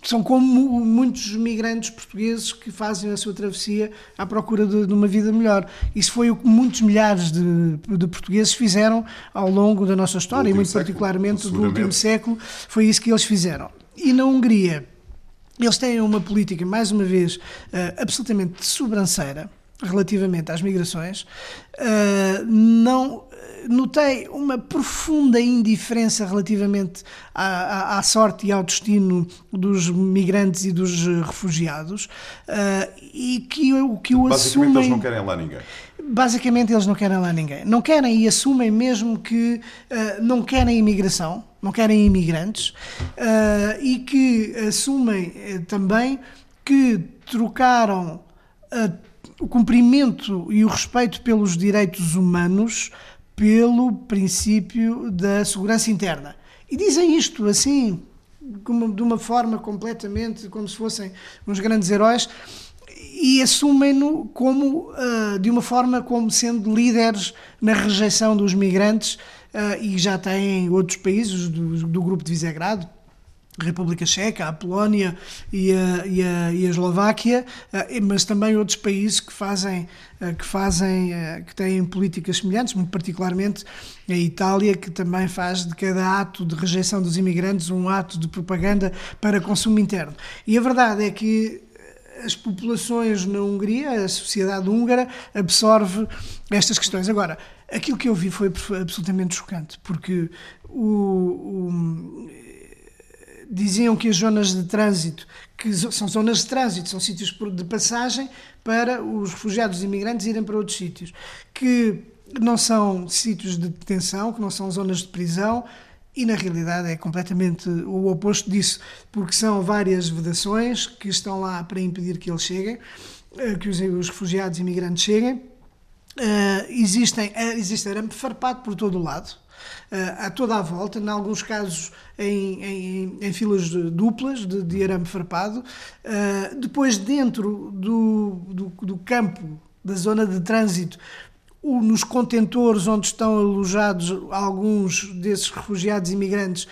[0.10, 5.08] são como muitos migrantes portugueses que fazem a sua travessia à procura de, de uma
[5.08, 5.66] vida melhor.
[5.95, 10.49] Isso foi o que muitos milhares de, de portugueses fizeram ao longo da nossa história,
[10.49, 12.38] e muito século, particularmente do último século,
[12.68, 13.70] foi isso que eles fizeram.
[13.95, 14.88] E na Hungria,
[15.60, 17.39] eles têm uma política, mais uma vez, uh,
[17.97, 19.49] absolutamente de sobranceira,
[19.84, 21.25] relativamente às migrações,
[22.45, 23.23] não
[23.67, 27.03] notei uma profunda indiferença relativamente
[27.34, 32.05] à, à, à, sorte e ao destino dos migrantes e dos refugiados
[32.47, 34.77] uh, e que o que o Basicamente assumem...
[34.77, 35.59] eles não querem lá ninguém.
[36.05, 37.65] Basicamente eles não querem lá ninguém.
[37.65, 43.99] Não querem e assumem mesmo que uh, não querem imigração, não querem imigrantes uh, e
[43.99, 46.19] que assumem também
[46.65, 48.21] que trocaram
[49.44, 52.91] o cumprimento e o respeito pelos direitos humanos
[53.36, 56.34] pelo princípio da segurança interna.
[56.72, 58.02] E dizem isto assim,
[58.41, 61.12] de uma forma completamente como se fossem
[61.46, 62.30] uns grandes heróis
[63.22, 69.16] e assumem-no como uh, de uma forma como sendo líderes na rejeição dos migrantes
[69.54, 72.88] uh, e já têm outros países do, do grupo de Visegrado
[73.60, 75.16] República Checa, a Polónia
[75.51, 79.88] e a, e a, e a Eslováquia, eh, mas também outros países que fazem,
[80.20, 83.64] eh, que fazem, eh, que têm políticas semelhantes, muito particularmente
[84.10, 88.28] a Itália, que também faz de cada ato de rejeição dos imigrantes um ato de
[88.28, 88.91] propaganda
[89.22, 90.16] para consumo interno.
[90.47, 91.62] E a verdade é que
[92.26, 96.08] as populações na Hungria, a sociedade húngara, absorve
[96.49, 97.10] estas questões.
[97.10, 97.38] Agora,
[97.72, 98.51] aquilo que eu vi foi
[98.82, 100.30] absolutamente chocante, porque
[100.70, 102.30] o, o
[103.50, 105.28] diziam que as zonas de trânsito,
[105.58, 108.30] que são zonas de trânsito, são sítios de passagem
[108.64, 111.14] para os refugiados e imigrantes irem para outros sítios,
[111.54, 112.02] que
[112.39, 115.64] não são sítios de detenção, que não são zonas de prisão,
[116.16, 118.80] e na realidade é completamente o oposto disso,
[119.12, 122.78] porque são várias vedações que estão lá para impedir que eles cheguem,
[123.38, 125.41] eh, que os, refugiados e imigrantes cheguem.
[126.16, 129.36] Uh, existem, uh, existe arame farpado por todo o lado,
[130.18, 135.05] a toda a volta, em alguns casos em, em, em filas duplas de, de arame
[135.05, 135.64] farpado.
[136.59, 140.97] depois, dentro do, do, do campo da zona de trânsito,
[141.64, 146.68] nos contentores onde estão alojados alguns desses refugiados imigrantes,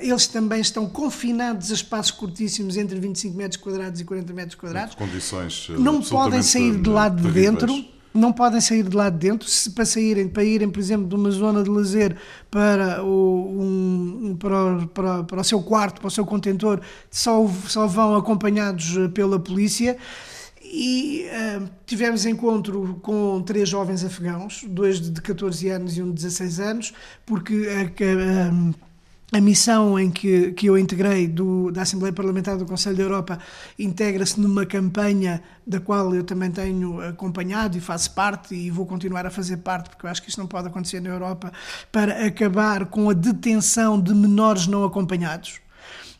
[0.00, 4.94] eles também estão confinados a espaços curtíssimos entre 25 metros quadrados e 40 metros quadrados.
[4.96, 7.72] Condições não podem sair de lado de dentro
[8.14, 9.48] não podem sair de lá de dentro.
[9.48, 12.16] Se para saírem, para irem, por exemplo, de uma zona de lazer
[12.50, 17.86] para o, um, para, para, para o seu quarto, para o seu contentor, só, só
[17.86, 19.96] vão acompanhados eh, pela polícia.
[20.64, 26.14] E uh, tivemos encontro com três jovens afegãos, dois de 14 anos e um de
[26.14, 26.94] 16 anos,
[27.26, 28.74] porque uh, uh,
[29.32, 33.38] a missão em que, que eu integrei do, da Assembleia Parlamentar do Conselho da Europa
[33.78, 39.24] integra-se numa campanha da qual eu também tenho acompanhado e faço parte e vou continuar
[39.24, 41.50] a fazer parte, porque eu acho que isto não pode acontecer na Europa,
[41.90, 45.60] para acabar com a detenção de menores não acompanhados.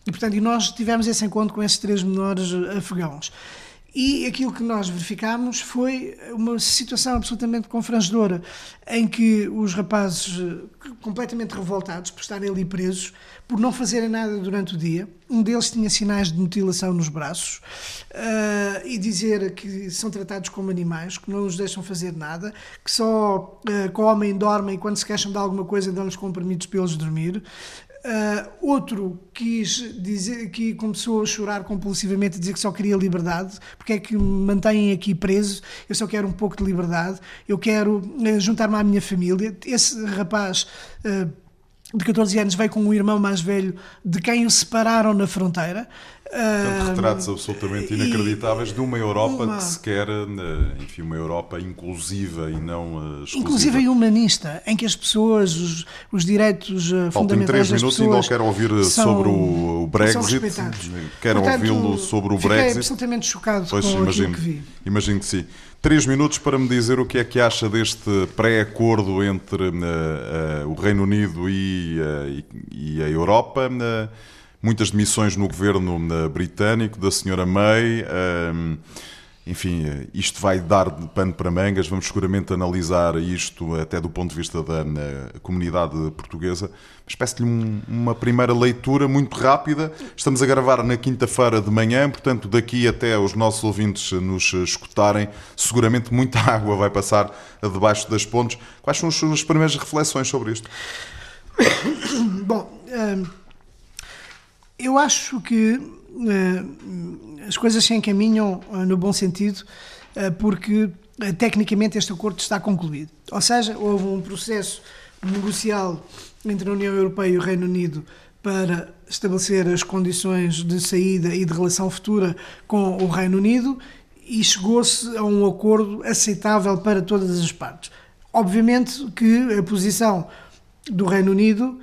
[0.07, 3.31] E, portanto, nós tivemos esse encontro com esses três menores afegãos.
[3.95, 8.43] E aquilo que nós verificámos foi uma situação absolutamente confrangedora,
[8.87, 13.13] em que os rapazes, eh, completamente revoltados por estarem ali presos,
[13.47, 17.61] por não fazerem nada durante o dia, um deles tinha sinais de mutilação nos braços,
[18.13, 22.91] uh, e dizer que são tratados como animais, que não os deixam fazer nada, que
[22.91, 27.43] só uh, comem, dormem quando se queixam de alguma coisa dão-lhes comprimidos para eles dormir,
[28.05, 33.59] Uh, outro quis dizer que começou a chorar compulsivamente, a dizer que só queria liberdade,
[33.79, 37.57] porque é que me mantêm aqui preso, eu só quero um pouco de liberdade, eu
[37.57, 39.57] quero uh, juntar-me à minha família.
[39.65, 40.67] Esse rapaz
[41.05, 41.31] uh,
[41.95, 45.89] de 14 anos veio com um irmão mais velho de quem o separaram na fronteira.
[46.33, 49.59] Portanto, retratos absolutamente inacreditáveis de uma Europa uma...
[49.59, 53.39] que se quer, eh, enfim, uma Europa inclusiva e não uh, exclusiva.
[53.39, 57.99] Inclusiva e humanista, em que as pessoas, os, os direitos uh, fundamentais das pessoas...
[57.99, 60.41] minutos e não quero ouvir são, sobre o Brexit.
[61.21, 62.67] Quero ouvi-lo sobre o Brexit.
[62.69, 64.63] Fiquei absolutamente chocado pois, com imagino, que vi.
[64.87, 65.45] Imagino que sim.
[65.83, 70.71] Três minutos para me dizer o que é que acha deste pré-acordo entre uh, uh,
[70.71, 73.69] o Reino Unido e, uh, e a Europa.
[74.63, 75.99] Muitas demissões no governo
[76.31, 78.05] britânico, da senhora May.
[79.47, 81.89] enfim, isto vai dar pano para mangas.
[81.89, 84.85] Vamos seguramente analisar isto até do ponto de vista da
[85.41, 86.71] comunidade portuguesa
[87.13, 89.93] espécie de um, uma primeira leitura muito rápida.
[90.17, 95.29] Estamos a gravar na quinta-feira de manhã, portanto, daqui até os nossos ouvintes nos escutarem,
[95.57, 97.31] seguramente muita água vai passar
[97.63, 98.59] debaixo das pontes.
[98.81, 100.69] Quais são as suas primeiras reflexões sobre isto?
[102.45, 103.27] Bom, hum,
[104.85, 105.81] eu acho que
[106.11, 109.65] hum, as coisas se encaminham hum, no bom sentido,
[110.39, 110.91] porque
[111.39, 113.11] tecnicamente este acordo está concluído.
[113.31, 114.83] Ou seja, houve um processo
[115.23, 116.05] negocial
[116.45, 118.05] entre a União Europeia e o Reino Unido
[118.43, 123.79] para estabelecer as condições de saída e de relação futura com o Reino Unido
[124.27, 127.91] e chegou-se a um acordo aceitável para todas as partes.
[128.33, 130.27] Obviamente que a posição
[130.91, 131.79] do Reino Unido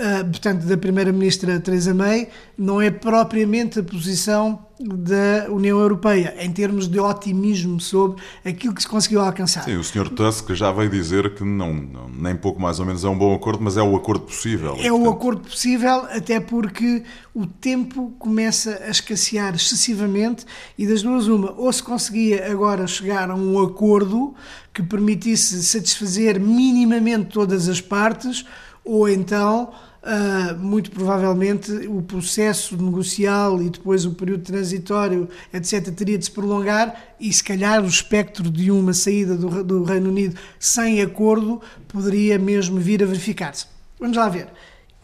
[0.00, 6.50] uh, portanto, da Primeira-Ministra Theresa May, não é propriamente a posição da União Europeia, em
[6.50, 9.62] termos de otimismo sobre aquilo que se conseguiu alcançar.
[9.62, 10.08] Sim, o Sr.
[10.08, 13.34] Tusk já veio dizer que não, não, nem pouco mais ou menos é um bom
[13.34, 14.78] acordo, mas é o acordo possível.
[14.80, 17.02] É o acordo possível, até porque
[17.34, 20.46] o tempo começa a escassear excessivamente
[20.78, 24.34] e das duas uma, ou se conseguia agora chegar a um acordo
[24.72, 28.46] que permitisse satisfazer minimamente todas as partes,
[28.82, 29.70] ou então
[30.02, 36.30] Uh, muito provavelmente o processo negocial e depois o período transitório, etc., teria de se
[36.30, 41.60] prolongar e, se calhar, o espectro de uma saída do, do Reino Unido sem acordo
[41.86, 43.66] poderia mesmo vir a verificar-se.
[43.98, 44.48] Vamos lá ver.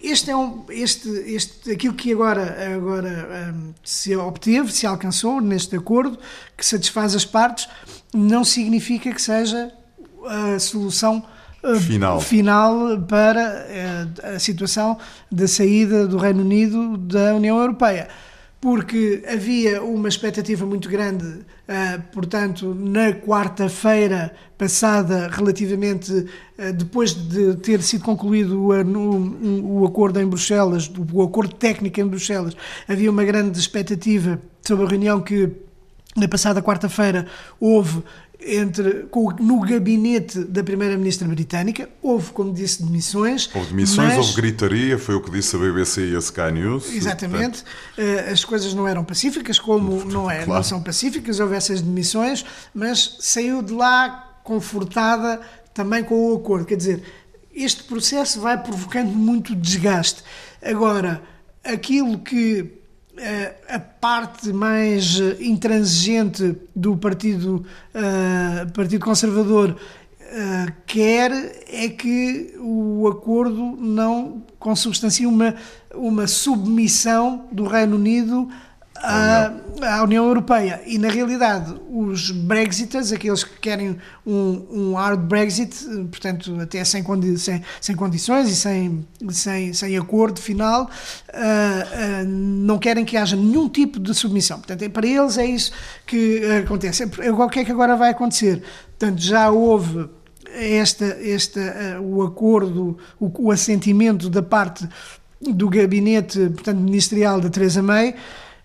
[0.00, 5.74] Este é um, este, este, aquilo que agora, agora um, se obteve, se alcançou neste
[5.76, 6.18] acordo,
[6.56, 7.68] que satisfaz as partes,
[8.14, 9.72] não significa que seja
[10.54, 11.24] a solução
[11.80, 14.98] final, final para eh, a situação
[15.30, 18.08] da saída do Reino Unido da União Europeia.
[18.60, 26.26] Porque havia uma expectativa muito grande, eh, portanto, na quarta-feira passada, relativamente
[26.56, 32.06] eh, depois de ter sido concluído o, o acordo em Bruxelas, o acordo técnico em
[32.06, 32.54] Bruxelas,
[32.88, 35.50] havia uma grande expectativa sobre a reunião que
[36.16, 37.26] na passada quarta-feira
[37.60, 38.02] houve
[38.40, 41.88] entre, com, no gabinete da Primeira-Ministra britânica.
[42.02, 43.50] Houve, como disse, demissões.
[43.54, 44.18] Houve demissões, mas...
[44.18, 46.92] houve gritaria, foi o que disse a BBC e a Sky News.
[46.92, 47.64] Exatamente.
[47.64, 48.30] Portanto...
[48.32, 50.54] As coisas não eram pacíficas, como não, é, claro.
[50.54, 55.40] não são pacíficas, houve essas demissões, mas saiu de lá confortada
[55.72, 56.66] também com o acordo.
[56.66, 57.02] Quer dizer,
[57.54, 60.22] este processo vai provocando muito desgaste.
[60.62, 61.22] Agora,
[61.64, 62.75] aquilo que
[63.68, 67.64] a parte mais intransigente do Partido,
[67.94, 71.32] uh, partido Conservador uh, quer
[71.68, 75.54] é que o acordo não consubstancie uma,
[75.94, 78.48] uma submissão do Reino Unido
[79.02, 80.80] à, à União Europeia.
[80.86, 85.76] E, na realidade, os Brexiters, aqueles que querem um, um hard Brexit,
[86.10, 92.26] portanto, até sem, condi sem, sem condições e sem, sem, sem acordo final, uh, uh,
[92.26, 94.58] não querem que haja nenhum tipo de submissão.
[94.58, 95.72] Portanto, é, para eles é isso
[96.06, 97.04] que acontece.
[97.04, 98.62] O que é que agora vai acontecer?
[98.98, 100.08] Portanto, já houve
[100.56, 104.88] esta, esta, uh, o acordo, o, o assentimento da parte
[105.40, 108.14] do gabinete portanto, ministerial da Theresa May,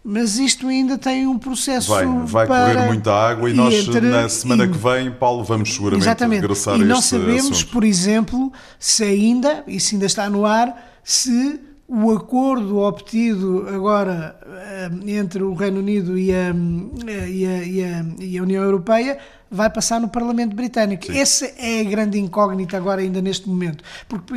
[0.03, 1.89] mas isto ainda tem um processo.
[1.89, 2.73] Vai, vai para...
[2.73, 4.01] correr muita água e, e nós, entre...
[4.01, 4.69] na semana e...
[4.69, 6.41] que vem, Paulo, vamos seguramente Exatamente.
[6.41, 7.71] regressar e a não sabemos, assunto.
[7.71, 14.39] por exemplo, se ainda, e se ainda está no ar, se o acordo obtido agora
[14.47, 16.55] eh, entre o Reino Unido e a,
[17.07, 17.45] eh, e
[17.83, 19.19] a, a, e a União Europeia
[19.51, 21.07] vai passar no Parlamento Britânico.
[21.07, 21.19] Sim.
[21.19, 24.33] Essa é a grande incógnita agora, ainda neste momento, porque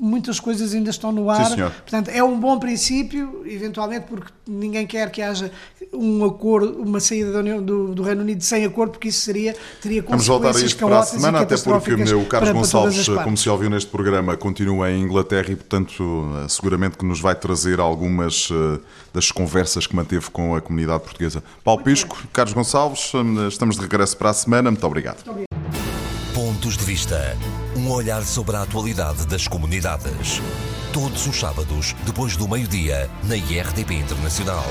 [0.00, 1.50] muitas coisas ainda estão no ar.
[1.50, 5.50] Sim, Portanto, é um bom princípio, eventualmente, porque ninguém quer que haja
[5.92, 9.54] um acordo, uma saída do, União, do, do Reino Unido sem acordo, porque isso seria,
[9.82, 13.08] teria consequências Vamos voltar a isto para a semana, até porque o Carlos para, Gonçalves,
[13.08, 17.20] para como se ouviu neste programa, continua em Inglaterra e, portanto, eh, seguramente que nos
[17.20, 18.80] vai trazer algumas uh,
[19.12, 21.42] das conversas que manteve com a comunidade portuguesa.
[21.62, 22.16] Paulo Pisco.
[22.32, 24.70] Carlos Gonçalves, eh, estamos de regresso para a semana.
[24.70, 25.16] Muito obrigado.
[25.16, 26.34] Muito obrigado.
[26.34, 27.36] Pontos de Vista.
[27.76, 30.40] Um olhar sobre a atualidade das comunidades.
[30.92, 34.64] Todos os sábados, depois do meio-dia, na IRTP Internacional.